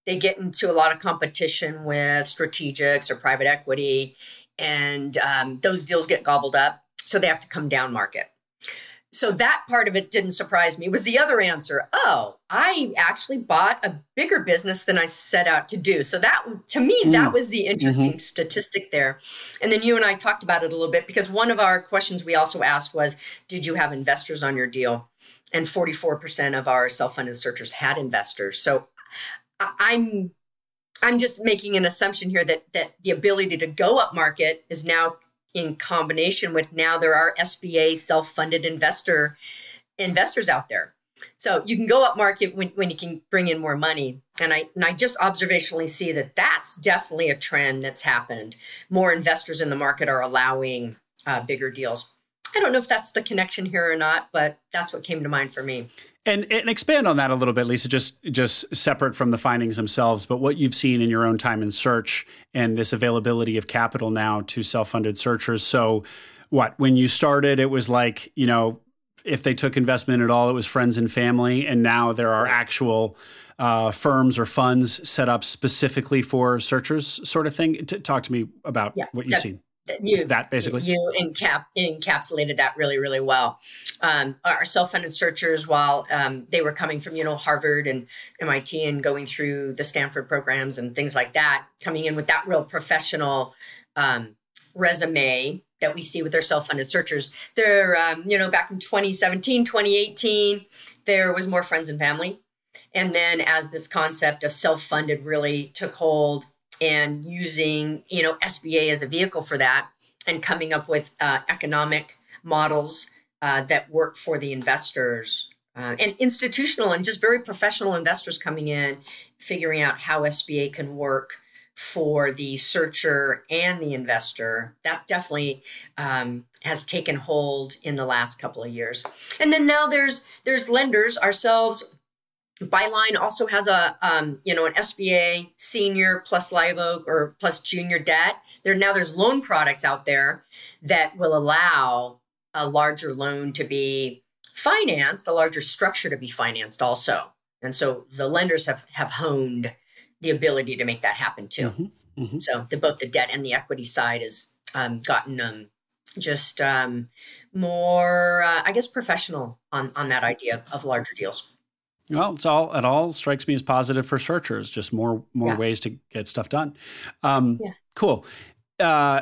They 0.06 0.18
get 0.18 0.38
into 0.38 0.70
a 0.70 0.74
lot 0.74 0.91
of 0.91 1.00
competition 1.00 1.84
with 1.84 2.28
strategics 2.28 3.10
or 3.10 3.15
private 3.15 3.48
equity, 3.48 4.15
and 4.58 5.18
um, 5.18 5.60
those 5.62 5.84
deals 5.84 6.06
get 6.06 6.24
gobbled 6.24 6.56
up. 6.56 6.84
So 7.04 7.20
they 7.20 7.28
have 7.28 7.39
to 7.39 7.48
come 7.48 7.70
down 7.70 7.94
market. 7.94 8.32
So 9.12 9.32
that 9.32 9.62
part 9.70 9.88
of 9.88 9.96
it 9.96 10.12
didn't 10.12 10.32
surprise 10.32 10.78
me. 10.78 10.89
Was 10.89 11.04
the 11.04 11.18
other 11.18 11.39
answer? 11.39 11.88
Oh, 11.94 12.36
I 12.50 12.91
actually 12.98 13.38
bought 13.38 13.86
a 13.86 14.02
bigger 14.15 14.41
business 14.41 14.84
than 14.84 14.98
I 14.98 15.06
set 15.06 15.48
out 15.48 15.70
to 15.70 15.78
do. 15.78 16.04
So 16.04 16.20
that 16.20 16.44
to 16.70 16.82
me 16.82 17.02
mm. 17.06 17.12
that 17.13 17.32
was 17.32 17.48
the 17.48 17.68
interesting 17.68 18.10
mm-hmm. 18.10 18.18
statistic 18.18 18.91
there. 18.91 19.20
And 19.62 19.72
then 19.72 19.84
you 19.84 19.96
and 19.96 20.04
I 20.04 20.15
talked 20.15 20.44
about 20.44 20.63
it 20.63 20.74
a 20.74 20.76
little 20.76 20.91
bit 20.91 21.08
because 21.08 21.30
one 21.30 21.50
of 21.50 21.60
our 21.62 21.82
questions 21.82 22.26
we 22.26 22.36
also 22.36 22.62
asked 22.62 22.94
was, 22.94 23.15
did 23.48 23.65
you 23.65 23.76
have 23.76 23.94
investors 23.94 24.44
on 24.44 24.58
your 24.58 24.68
deal? 24.68 25.08
and 25.56 25.65
44% 25.65 26.58
of 26.58 26.68
our 26.68 26.89
self-funded 26.89 27.38
searchers 27.38 27.72
had 27.72 27.98
investors. 27.98 28.60
So 28.60 28.88
I'm 29.60 30.32
I'm 31.02 31.20
just 31.20 31.44
making 31.44 31.76
an 31.76 31.86
assumption 31.86 32.30
here 32.30 32.46
that 32.46 32.65
that 32.74 32.94
the 33.04 33.12
ability 33.12 33.58
to 33.58 33.68
go 33.68 33.98
up 34.00 34.13
market 34.13 34.65
is 34.70 34.86
now 34.86 35.18
in 35.54 35.76
combination 35.76 36.54
with 36.54 36.72
now 36.74 36.98
there 36.98 37.15
are 37.15 37.34
SBA 37.39 37.98
self-funded 37.98 38.65
investor 38.65 39.38
investors 39.98 40.50
out 40.50 40.70
there. 40.70 40.94
So 41.38 41.63
you 41.65 41.78
can 41.78 41.88
go 41.88 42.04
up 42.04 42.18
market 42.18 42.56
when, 42.56 42.70
when 42.70 42.89
you 42.89 42.98
can 42.98 43.22
bring 43.32 43.48
in 43.48 43.60
more 43.60 43.78
money. 43.78 44.22
And 44.39 44.54
I 44.54 44.65
and 44.76 44.84
I 44.84 44.94
just 44.94 45.18
observationally 45.20 45.89
see 45.89 46.12
that 46.12 46.36
that's 46.36 46.76
definitely 46.76 47.30
a 47.30 47.38
trend 47.38 47.84
that's 47.84 48.02
happened. 48.02 48.58
More 48.89 49.13
investors 49.13 49.62
in 49.62 49.70
the 49.70 49.76
market 49.76 50.10
are 50.10 50.22
allowing 50.22 50.98
uh, 51.26 51.41
bigger 51.41 51.72
deals. 51.72 52.14
I 52.56 52.60
don't 52.60 52.72
know 52.72 52.78
if 52.78 52.88
that's 52.88 53.12
the 53.12 53.22
connection 53.22 53.65
here 53.65 53.91
or 53.91 53.96
not, 53.98 54.30
but 54.32 54.58
that's 54.72 54.94
what 54.94 55.04
came 55.04 55.22
to 55.24 55.30
mind 55.30 55.54
for 55.54 55.62
me. 55.62 55.89
And, 56.26 56.52
and 56.52 56.70
expand 56.70 57.08
on 57.08 57.18
that 57.18 57.30
a 57.30 57.36
little 57.36 57.54
bit, 57.54 57.68
Lisa, 57.68 57.88
just 57.88 58.24
just 58.24 58.74
separate 58.74 59.15
from 59.15 59.30
the 59.30 59.38
findings 59.38 59.76
themselves, 59.76 60.26
but 60.26 60.38
what 60.38 60.58
you've 60.58 60.74
seen 60.74 61.02
in 61.02 61.10
your 61.10 61.26
own 61.26 61.38
time 61.38 61.62
in 61.62 61.72
search 61.72 62.26
and 62.54 62.78
this 62.78 62.94
availability 62.94 63.58
of 63.58 63.68
capital 63.68 64.10
now 64.10 64.41
to 64.41 64.63
self-funded 64.63 65.20
searchers. 65.20 65.62
So 65.62 66.04
what, 66.50 66.74
when 66.78 66.96
you 66.96 67.08
started, 67.08 67.60
it 67.60 67.70
was 67.70 67.89
like, 67.89 68.32
you 68.36 68.48
know, 68.48 68.80
if 69.24 69.44
they 69.44 69.54
took 69.54 69.78
investment 69.78 70.24
at 70.24 70.32
all, 70.32 70.50
it 70.50 70.54
was 70.54 70.65
friends 70.65 70.98
and 70.98 71.12
family. 71.12 71.68
And 71.68 71.84
now 71.84 72.13
there 72.13 72.34
are 72.34 72.48
actual 72.48 73.18
uh, 73.60 73.91
firms 73.91 74.39
or 74.39 74.46
funds 74.46 75.08
set 75.08 75.30
up 75.30 75.44
specifically 75.44 76.22
for 76.22 76.60
searchers, 76.60 77.28
sort 77.28 77.46
of 77.48 77.56
thing. 77.56 77.86
T- 77.86 78.00
talk 78.00 78.24
to 78.24 78.32
me 78.32 78.48
about 78.63 78.94
yeah, 78.96 79.06
what 79.12 79.28
you've 79.28 79.39
seen 79.39 79.60
you 80.02 80.26
that 80.26 80.50
basically. 80.50 80.82
you 80.82 81.13
encap, 81.19 81.65
encapsulated 81.78 82.58
that 82.58 82.76
really 82.78 82.98
really 82.98 83.19
well. 83.19 83.60
Um, 84.02 84.36
our 84.43 84.65
self-funded 84.65 85.13
searchers 85.13 85.67
while 85.67 86.06
um, 86.12 86.48
they 86.50 86.62
were 86.62 86.71
coming 86.71 87.00
from 87.00 87.15
you 87.15 87.24
know 87.24 87.36
harvard 87.36 87.88
and 87.88 88.08
mit 88.41 88.74
and 88.74 89.04
going 89.04 89.26
through 89.26 89.74
the 89.74 89.84
stanford 89.84 90.28
programs 90.28 90.78
and 90.78 90.95
things 90.95 91.15
like 91.15 91.34
that 91.34 91.67
coming 91.82 92.06
in 92.06 92.15
with 92.15 92.28
that 92.28 92.45
real 92.48 92.63
professional 92.63 93.54
um, 93.95 94.36
resume 94.74 95.63
that 95.82 95.93
we 95.93 96.02
see 96.02 96.24
with 96.24 96.34
our 96.34 96.41
self-funded 96.41 96.89
searchers. 96.89 97.32
They're 97.56 97.95
um, 97.98 98.24
you 98.26 98.38
know 98.38 98.50
back 98.50 98.71
in 98.71 98.80
2017 98.80 99.65
2018 99.65 100.65
there 101.06 101.34
was 101.34 101.48
more 101.48 101.63
friends 101.63 101.89
and 101.89 102.00
family. 102.00 102.41
And 102.93 103.13
then 103.13 103.41
as 103.41 103.71
this 103.71 103.88
concept 103.88 104.43
of 104.43 104.52
self-funded 104.52 105.24
really 105.26 105.71
took 105.74 105.95
hold 105.95 106.45
and 106.82 107.26
using 107.26 108.04
you 108.08 108.24
know 108.24 108.36
SBA 108.36 108.92
as 108.92 109.02
a 109.02 109.08
vehicle 109.08 109.42
for 109.42 109.58
that, 109.58 109.88
and 110.28 110.42
coming 110.42 110.74
up 110.74 110.88
with 110.88 111.12
uh, 111.20 111.40
economic 111.50 112.18
models 112.44 113.10
uh, 113.42 113.64
that 113.64 113.90
work 113.90 114.18
for 114.18 114.38
the 114.38 114.52
investors 114.52 115.50
uh, 115.76 115.96
and 116.00 116.16
institutional 116.20 116.92
and 116.94 117.04
just 117.04 117.20
very 117.20 117.40
professional 117.40 117.96
investors 117.96 118.38
coming 118.38 118.70
in, 118.70 118.98
figuring 119.38 119.82
out 119.82 120.00
how 120.00 120.22
SBA 120.22 120.72
can 120.74 120.96
work 120.96 121.38
for 121.76 122.32
the 122.32 122.56
searcher 122.56 123.44
and 123.50 123.82
the 123.82 123.94
investor. 123.94 124.74
That 124.84 125.06
definitely 125.08 125.64
um, 125.98 126.46
has 126.62 126.86
taken 126.86 127.18
hold 127.18 127.76
in 127.84 127.96
the 127.96 128.06
last 128.06 128.40
couple 128.40 128.64
of 128.64 128.72
years. 128.72 129.04
And 129.40 129.52
then 129.52 129.66
now 129.66 129.88
there's 129.88 130.24
there's 130.46 130.70
lenders 130.70 131.18
ourselves. 131.18 131.96
Byline 132.62 133.20
also 133.20 133.48
has 133.48 133.68
a 133.68 133.98
um, 134.02 134.39
you 134.46 134.56
know 134.56 134.65
an 134.65 134.74
SBA 134.74 135.52
senior 135.58 136.24
plus 136.26 136.52
live 136.52 136.78
oak 136.78 137.04
or 137.08 137.36
plus 137.39 137.60
junior 137.62 138.00
debt. 138.00 138.36
There 138.63 138.76
now 138.76 138.94
there's 138.94 139.15
loan 139.15 139.41
products 139.41 139.84
out 139.84 140.06
there 140.06 140.46
that 140.82 141.18
will 141.18 141.36
allow 141.36 142.22
a 142.54 142.68
larger 142.68 143.13
loan 143.13 143.52
to 143.54 143.65
be 143.65 144.24
financed, 144.54 145.28
a 145.28 145.34
larger 145.34 145.60
structure 145.60 146.10
to 146.10 146.18
be 146.18 146.30
financed 146.30 146.82
also. 146.82 147.34
And 147.62 147.76
so 147.76 148.06
the 148.13 148.30
lenders 148.30 148.65
have 148.68 148.86
have 148.94 149.12
honed 149.12 149.74
the 150.22 150.30
ability 150.30 150.78
to 150.78 150.86
make 150.86 151.02
that 151.02 151.15
happen 151.15 151.48
too. 151.50 151.70
Mm-hmm. 151.70 152.24
Mm-hmm. 152.24 152.39
So 152.39 152.68
the, 152.70 152.78
both 152.78 153.00
the 153.00 153.08
debt 153.08 153.30
and 153.34 153.44
the 153.44 153.54
equity 153.54 153.84
side 153.84 154.22
has 154.22 154.48
um, 154.74 155.02
gotten 155.02 155.41
um, 155.41 155.68
just 156.18 156.62
um, 156.62 157.10
more, 157.54 158.41
uh, 158.41 158.62
I 158.63 158.72
guess, 158.72 158.88
professional 158.88 159.60
on 159.72 159.91
on 159.96 160.08
that 160.10 160.24
idea 160.24 160.56
of, 160.56 160.72
of, 160.72 160.86
larger 160.86 161.13
deals. 161.13 161.55
Well, 162.10 162.34
it's 162.34 162.46
all 162.46 162.74
it 162.76 162.86
all 162.86 163.12
strikes 163.12 163.48
me 163.48 163.56
as 163.56 163.63
positive 163.63 164.06
for 164.06 164.20
searchers. 164.20 164.70
Just 164.70 164.94
more 164.94 165.24
more 165.34 165.50
yeah. 165.50 165.58
ways 165.58 165.80
to 165.82 165.91
get 166.12 166.28
stuff 166.28 166.50
done. 166.50 166.76
Um, 167.24 167.60
yeah. 167.62 167.72
Cool. 167.96 168.26
Uh, 168.80 169.22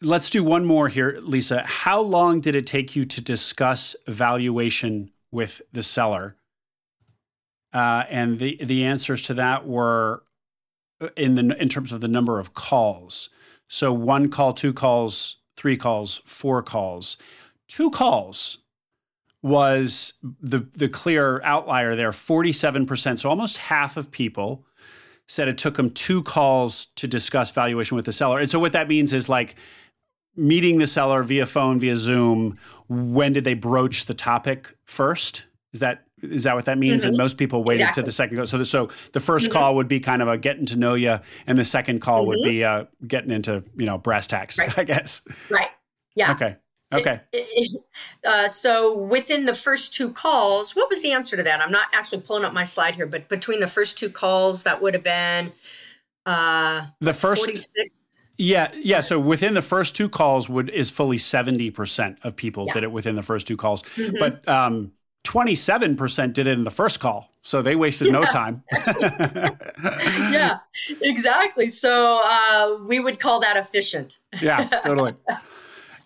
let's 0.00 0.30
do 0.30 0.44
one 0.44 0.64
more 0.64 0.88
here, 0.88 1.18
Lisa. 1.20 1.62
How 1.64 2.00
long 2.00 2.40
did 2.40 2.54
it 2.54 2.66
take 2.66 2.94
you 2.94 3.04
to 3.06 3.20
discuss 3.20 3.96
valuation 4.06 5.10
with 5.32 5.62
the 5.72 5.82
seller? 5.82 6.36
Uh, 7.72 8.04
and 8.08 8.38
the 8.38 8.58
the 8.62 8.84
answers 8.84 9.22
to 9.22 9.34
that 9.34 9.66
were 9.66 10.22
uh, 11.00 11.08
in 11.16 11.34
the 11.34 11.60
in 11.60 11.68
terms 11.68 11.90
of 11.90 12.00
the 12.00 12.08
number 12.08 12.38
of 12.38 12.54
calls. 12.54 13.30
So 13.68 13.92
one 13.92 14.30
call, 14.30 14.52
two 14.52 14.72
calls, 14.72 15.38
three 15.56 15.76
calls, 15.76 16.20
four 16.24 16.62
calls. 16.62 17.16
Two 17.66 17.90
calls 17.90 18.58
was 19.44 20.14
the 20.40 20.66
the 20.72 20.88
clear 20.88 21.42
outlier 21.42 21.94
there. 21.94 22.12
Forty 22.12 22.50
seven 22.50 22.86
percent, 22.86 23.20
so 23.20 23.28
almost 23.28 23.58
half 23.58 23.98
of 23.98 24.10
people 24.10 24.64
said 25.28 25.48
it 25.48 25.58
took 25.58 25.76
them 25.76 25.90
two 25.90 26.22
calls 26.22 26.86
to 26.96 27.06
discuss 27.06 27.50
valuation 27.50 27.94
with 27.94 28.06
the 28.06 28.12
seller. 28.12 28.38
And 28.38 28.50
so 28.50 28.58
what 28.58 28.72
that 28.72 28.88
means 28.88 29.12
is 29.12 29.28
like 29.28 29.56
meeting 30.34 30.78
the 30.78 30.86
seller 30.86 31.22
via 31.22 31.44
phone, 31.44 31.78
via 31.78 31.94
Zoom. 31.94 32.58
When 32.88 33.34
did 33.34 33.44
they 33.44 33.54
broach 33.54 34.06
the 34.06 34.14
topic 34.14 34.74
first? 34.84 35.44
Is 35.74 35.80
that 35.80 36.04
is 36.22 36.44
that 36.44 36.54
what 36.54 36.64
that 36.64 36.78
means? 36.78 37.02
Mm-hmm. 37.02 37.08
And 37.08 37.18
most 37.18 37.36
people 37.36 37.64
waited 37.64 37.82
exactly. 37.82 38.02
to 38.02 38.06
the 38.06 38.12
second 38.12 38.36
call. 38.38 38.46
So, 38.46 38.56
the, 38.56 38.64
so 38.64 38.86
the 39.12 39.20
1st 39.20 39.40
mm-hmm. 39.40 39.52
call 39.52 39.74
would 39.74 39.88
be 39.88 40.00
kind 40.00 40.22
of 40.22 40.28
a 40.28 40.38
getting 40.38 40.64
to 40.66 40.76
know 40.76 40.94
you, 40.94 41.20
and 41.46 41.58
the 41.58 41.66
second 41.66 42.00
call 42.00 42.20
mm-hmm. 42.20 42.28
would 42.28 42.42
be 42.42 42.64
uh, 42.64 42.84
getting 43.06 43.30
into 43.30 43.62
you 43.76 43.84
know 43.84 43.98
brass 43.98 44.26
tacks, 44.26 44.58
right. 44.58 44.78
I 44.78 44.84
guess. 44.84 45.20
Right. 45.50 45.68
Yeah. 46.14 46.32
Okay. 46.32 46.56
Okay. 46.94 47.20
Uh, 48.24 48.48
so 48.48 48.96
within 48.96 49.44
the 49.44 49.54
first 49.54 49.92
two 49.92 50.10
calls, 50.10 50.74
what 50.74 50.88
was 50.88 51.02
the 51.02 51.12
answer 51.12 51.36
to 51.36 51.42
that? 51.42 51.60
I'm 51.60 51.70
not 51.70 51.88
actually 51.92 52.22
pulling 52.22 52.42
up 52.42 52.54
my 52.54 52.64
slide 52.64 52.94
here, 52.94 53.06
but 53.06 53.28
between 53.28 53.60
the 53.60 53.68
first 53.68 53.98
two 53.98 54.08
calls, 54.08 54.62
that 54.62 54.80
would 54.80 54.94
have 54.94 55.04
been 55.04 55.52
uh, 56.24 56.86
the 57.00 57.12
first 57.12 57.42
46. 57.42 57.98
Yeah, 58.38 58.72
yeah. 58.74 59.00
So 59.00 59.20
within 59.20 59.52
the 59.54 59.62
first 59.62 59.94
two 59.94 60.08
calls, 60.08 60.48
would 60.48 60.70
is 60.70 60.90
fully 60.90 61.18
seventy 61.18 61.70
percent 61.70 62.18
of 62.22 62.34
people 62.34 62.66
yeah. 62.66 62.72
did 62.72 62.82
it 62.82 62.92
within 62.92 63.14
the 63.14 63.22
first 63.22 63.46
two 63.46 63.56
calls, 63.56 63.82
mm-hmm. 63.82 64.16
but 64.18 64.46
um, 64.48 64.92
27% 65.24 66.32
did 66.32 66.46
it 66.46 66.52
in 66.52 66.64
the 66.64 66.70
first 66.70 67.00
call. 67.00 67.30
So 67.42 67.60
they 67.60 67.76
wasted 67.76 68.08
yeah. 68.08 68.12
no 68.12 68.24
time. 68.24 68.62
yeah, 70.30 70.58
exactly. 71.02 71.68
So 71.68 72.22
uh, 72.24 72.78
we 72.86 73.00
would 73.00 73.20
call 73.20 73.40
that 73.40 73.56
efficient. 73.56 74.18
yeah, 74.40 74.66
totally. 74.84 75.14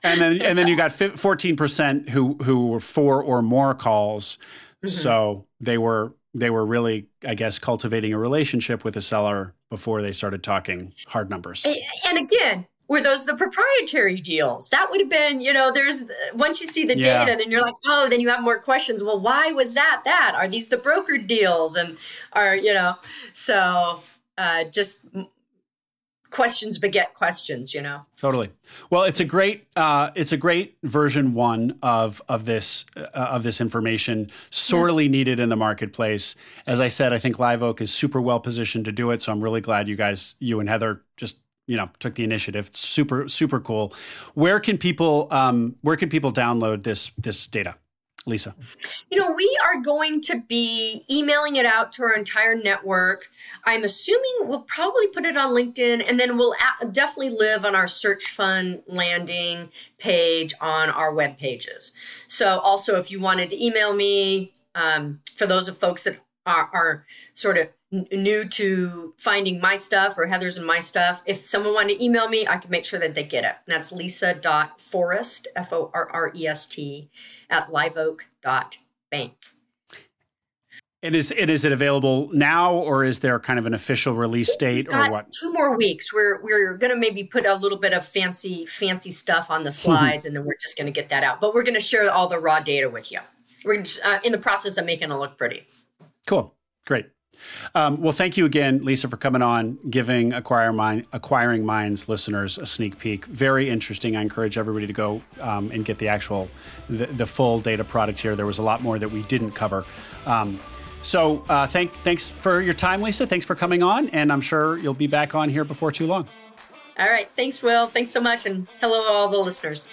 And 0.03 0.21
then 0.21 0.41
and 0.43 0.59
then 0.59 0.69
you 0.69 0.77
got 0.77 0.91
14% 0.91 2.09
who 2.09 2.35
who 2.43 2.69
were 2.69 2.81
four 2.81 3.23
or 3.23 3.43
more 3.43 3.75
calls. 3.75 4.39
Mm-hmm. 4.85 4.89
So 4.89 5.47
they 5.61 5.79
were 5.79 6.15
they 6.35 6.51
were 6.51 6.65
really 6.65 7.07
I 7.27 7.35
guess 7.35 7.59
cultivating 7.59 8.15
a 8.15 8.19
relationship 8.19 8.85
with 8.85 8.97
a 8.97 9.01
seller 9.01 9.55
before 9.71 10.03
they 10.03 10.13
started 10.13 10.43
talking 10.43 10.93
hard 11.09 11.29
numbers. 11.31 11.67
And 12.07 12.19
again, 12.19 12.67
were 12.89 13.03
those 13.03 13.27
the 13.27 13.37
proprietary 13.37 14.21
deals? 14.21 14.71
That 14.71 14.91
would 14.91 15.01
have 15.01 15.11
been, 15.11 15.41
you 15.43 15.53
know, 15.53 15.71
there's 15.71 16.05
once 16.35 16.61
you 16.61 16.67
see 16.67 16.87
the 16.87 16.97
yeah. 16.97 17.25
data, 17.25 17.37
then 17.37 17.51
you're 17.51 17.61
like, 17.61 17.75
oh, 17.87 18.09
then 18.09 18.21
you 18.21 18.31
have 18.31 18.43
more 18.43 18.59
questions. 18.59 19.03
Well, 19.03 19.21
why 19.21 19.53
was 19.53 19.75
that 19.75 20.03
that? 20.05 20.35
Are 20.35 20.49
these 20.49 20.69
the 20.69 20.79
brokered 20.79 21.27
deals? 21.27 21.77
And 21.77 21.99
are, 22.33 22.57
you 22.57 22.73
know, 22.73 22.95
so 23.35 24.01
uh, 24.39 24.65
just 24.65 25.01
questions 26.31 26.79
beget 26.79 27.15
questions, 27.15 27.75
you 27.75 27.83
know. 27.83 28.07
Totally. 28.21 28.51
Well, 28.91 29.05
it's 29.05 29.21
a 29.21 29.25
great 29.25 29.67
uh, 29.77 30.11
it's 30.15 30.33
a 30.33 30.37
great 30.37 30.77
version 30.83 31.35
one 31.35 31.79
of 31.83 32.23
of 32.29 32.45
this 32.45 32.85
uh, 32.97 33.09
of 33.15 33.43
this 33.43 33.61
information, 33.61 34.29
sorely 34.51 35.05
yeah. 35.05 35.11
needed 35.11 35.41
in 35.41 35.49
the 35.49 35.57
marketplace. 35.57 36.35
As 36.67 36.81
I 36.81 36.89
said, 36.89 37.13
I 37.13 37.19
think 37.19 37.39
Live 37.39 37.63
Oak 37.63 37.81
is 37.81 37.93
super 37.93 38.21
well 38.21 38.41
positioned 38.41 38.85
to 38.87 38.93
do 38.93 39.11
it. 39.11 39.23
So 39.23 39.33
I'm 39.33 39.43
really 39.43 39.61
glad 39.61 39.89
you 39.89 39.97
guys, 39.97 40.35
you 40.39 40.61
and 40.61 40.69
Heather, 40.69 41.03
just 41.17 41.39
you 41.67 41.77
know 41.77 41.91
took 41.99 42.15
the 42.15 42.25
initiative. 42.25 42.69
It's 42.69 42.79
super 42.79 43.29
super 43.29 43.61
cool. 43.61 43.95
Where 44.35 44.61
can 44.61 44.79
people 44.79 45.29
um, 45.31 45.77
where 45.83 45.97
can 45.97 46.09
people 46.09 46.33
download 46.33 46.83
this 46.83 47.11
this 47.19 47.47
data? 47.47 47.77
Lisa? 48.29 48.55
You 49.11 49.19
know, 49.19 49.33
we 49.33 49.59
are 49.65 49.81
going 49.81 50.21
to 50.23 50.41
be 50.41 51.05
emailing 51.11 51.57
it 51.57 51.67
out 51.67 51.93
to 51.93 52.05
our 52.05 52.13
entire 52.13 52.55
network. 52.55 53.29
I'm 53.65 53.85
assuming 53.85 54.33
we'll 54.43 54.63
probably 54.63 55.09
put 55.09 55.25
it 55.25 55.37
on 55.37 55.55
LinkedIn 55.55 56.05
and 56.09 56.19
then 56.19 56.37
we'll 56.37 56.55
definitely 56.93 57.31
live 57.31 57.65
on 57.65 57.75
our 57.75 57.87
search 57.87 58.27
fund 58.27 58.83
landing 58.87 59.71
page 59.99 60.55
on 60.61 60.91
our 60.91 61.13
web 61.13 61.39
pages. 61.39 61.93
So, 62.27 62.59
also, 62.59 62.99
if 62.99 63.11
you 63.11 63.21
wanted 63.21 63.51
to 63.51 63.65
email 63.65 63.95
me, 63.95 64.53
um, 64.75 65.21
for 65.35 65.47
those 65.47 65.69
of 65.69 65.77
folks 65.77 66.05
that 66.05 66.19
are, 66.49 66.71
are 66.73 67.07
sort 67.35 67.59
of 67.59 67.69
new 67.91 68.45
to 68.47 69.15
finding 69.17 69.61
my 69.61 69.77
stuff 69.77 70.19
or 70.19 70.27
Heather's 70.27 70.57
and 70.57 70.67
my 70.67 70.79
stuff, 70.79 71.23
if 71.27 71.47
someone 71.47 71.75
wanted 71.75 71.99
to 71.99 72.05
email 72.05 72.29
me, 72.29 72.47
I 72.47 72.57
can 72.57 72.71
make 72.71 72.85
sure 72.85 73.01
that 73.01 73.15
they 73.15 73.25
get 73.25 73.45
it. 73.45 73.57
that's 73.67 73.93
lisa.forrest, 73.93 75.49
F 75.57 75.73
O 75.73 75.91
R 75.95 76.11
R 76.13 76.33
E 76.35 76.47
S 76.47 76.67
T, 76.67 77.11
at 77.51 77.69
liveoak.bank. 77.69 79.35
And 81.01 81.15
is 81.15 81.31
it 81.31 81.49
is 81.49 81.65
it 81.65 81.71
available 81.71 82.29
now, 82.33 82.75
or 82.75 83.05
is 83.05 83.21
there 83.21 83.39
kind 83.39 83.61
of 83.61 83.67
an 83.67 83.75
official 83.75 84.15
release 84.15 84.57
date, 84.57 84.93
or 84.93 85.09
what? 85.09 85.31
Two 85.31 85.53
more 85.53 85.77
weeks. 85.77 86.13
We're 86.13 86.43
we're 86.43 86.77
going 86.77 86.91
to 86.91 86.99
maybe 86.99 87.23
put 87.23 87.47
a 87.47 87.55
little 87.55 87.79
bit 87.79 87.93
of 87.93 88.05
fancy 88.05 88.67
fancy 88.67 89.11
stuff 89.11 89.49
on 89.49 89.63
the 89.63 89.71
slides, 89.83 90.27
and 90.27 90.35
then 90.35 90.45
we're 90.45 90.57
just 90.61 90.77
going 90.77 90.87
to 90.87 90.93
get 90.93 91.09
that 91.11 91.23
out. 91.23 91.41
But 91.41 91.55
we're 91.55 91.63
going 91.63 91.75
to 91.75 91.81
share 91.81 92.11
all 92.11 92.27
the 92.27 92.41
raw 92.41 92.59
data 92.59 92.91
with 92.91 93.13
you. 93.13 93.21
We're 93.65 93.85
uh, 94.05 94.19
in 94.25 94.33
the 94.33 94.39
process 94.39 94.77
of 94.77 94.87
making 94.87 95.13
it 95.13 95.15
look 95.15 95.39
pretty. 95.39 95.69
Cool, 96.29 96.55
great. 96.85 97.07
Um, 97.75 98.03
well, 98.03 98.13
thank 98.13 98.37
you 98.37 98.45
again, 98.45 98.85
Lisa, 98.85 99.09
for 99.09 99.17
coming 99.17 99.41
on, 99.41 99.79
giving 99.89 100.35
Acquire 100.35 100.75
Mind, 100.75 101.07
Acquiring 101.15 101.65
Minds 101.65 102.07
listeners 102.07 102.59
a 102.59 102.67
sneak 102.67 102.99
peek. 102.99 103.25
Very 103.25 103.71
interesting. 103.71 104.15
I 104.15 104.21
encourage 104.21 104.59
everybody 104.59 104.87
to 104.87 104.93
go 104.93 105.23
um, 105.41 105.71
and 105.71 105.87
get 105.87 105.97
the 105.97 106.09
actual, 106.09 106.51
the, 106.91 107.07
the, 107.07 107.25
full 107.25 107.61
data 107.61 107.83
product 107.83 108.21
here. 108.21 108.37
There 108.37 108.45
was 108.45 108.59
a 108.59 108.63
lot 108.63 108.83
more 108.83 108.99
that 108.99 109.11
we 109.11 109.23
didn't 109.23 109.53
cover. 109.53 109.87
Um, 110.27 110.61
so, 111.01 111.43
uh, 111.49 111.67
thank, 111.67 111.95
thanks 111.95 112.29
for 112.29 112.61
your 112.61 112.75
time, 112.75 113.01
Lisa. 113.01 113.27
Thanks 113.27 113.47
for 113.47 113.55
coming 113.55 113.83
on, 113.83 114.11
and 114.11 114.31
I'm 114.31 114.43
sure 114.43 114.77
you'll 114.77 114.93
be 114.93 115.07
back 115.07 115.35
on 115.35 115.49
here 115.49 115.65
before 115.65 115.91
too 115.91 116.07
long. 116.07 116.29
All 116.99 117.09
right. 117.09 117.31
Thanks, 117.37 117.63
Will. 117.63 117.87
Thanks 117.87 118.11
so 118.11 118.21
much, 118.21 118.45
and 118.45 118.69
hello, 118.83 119.01
all 119.11 119.31
the 119.31 119.39
listeners. 119.39 119.89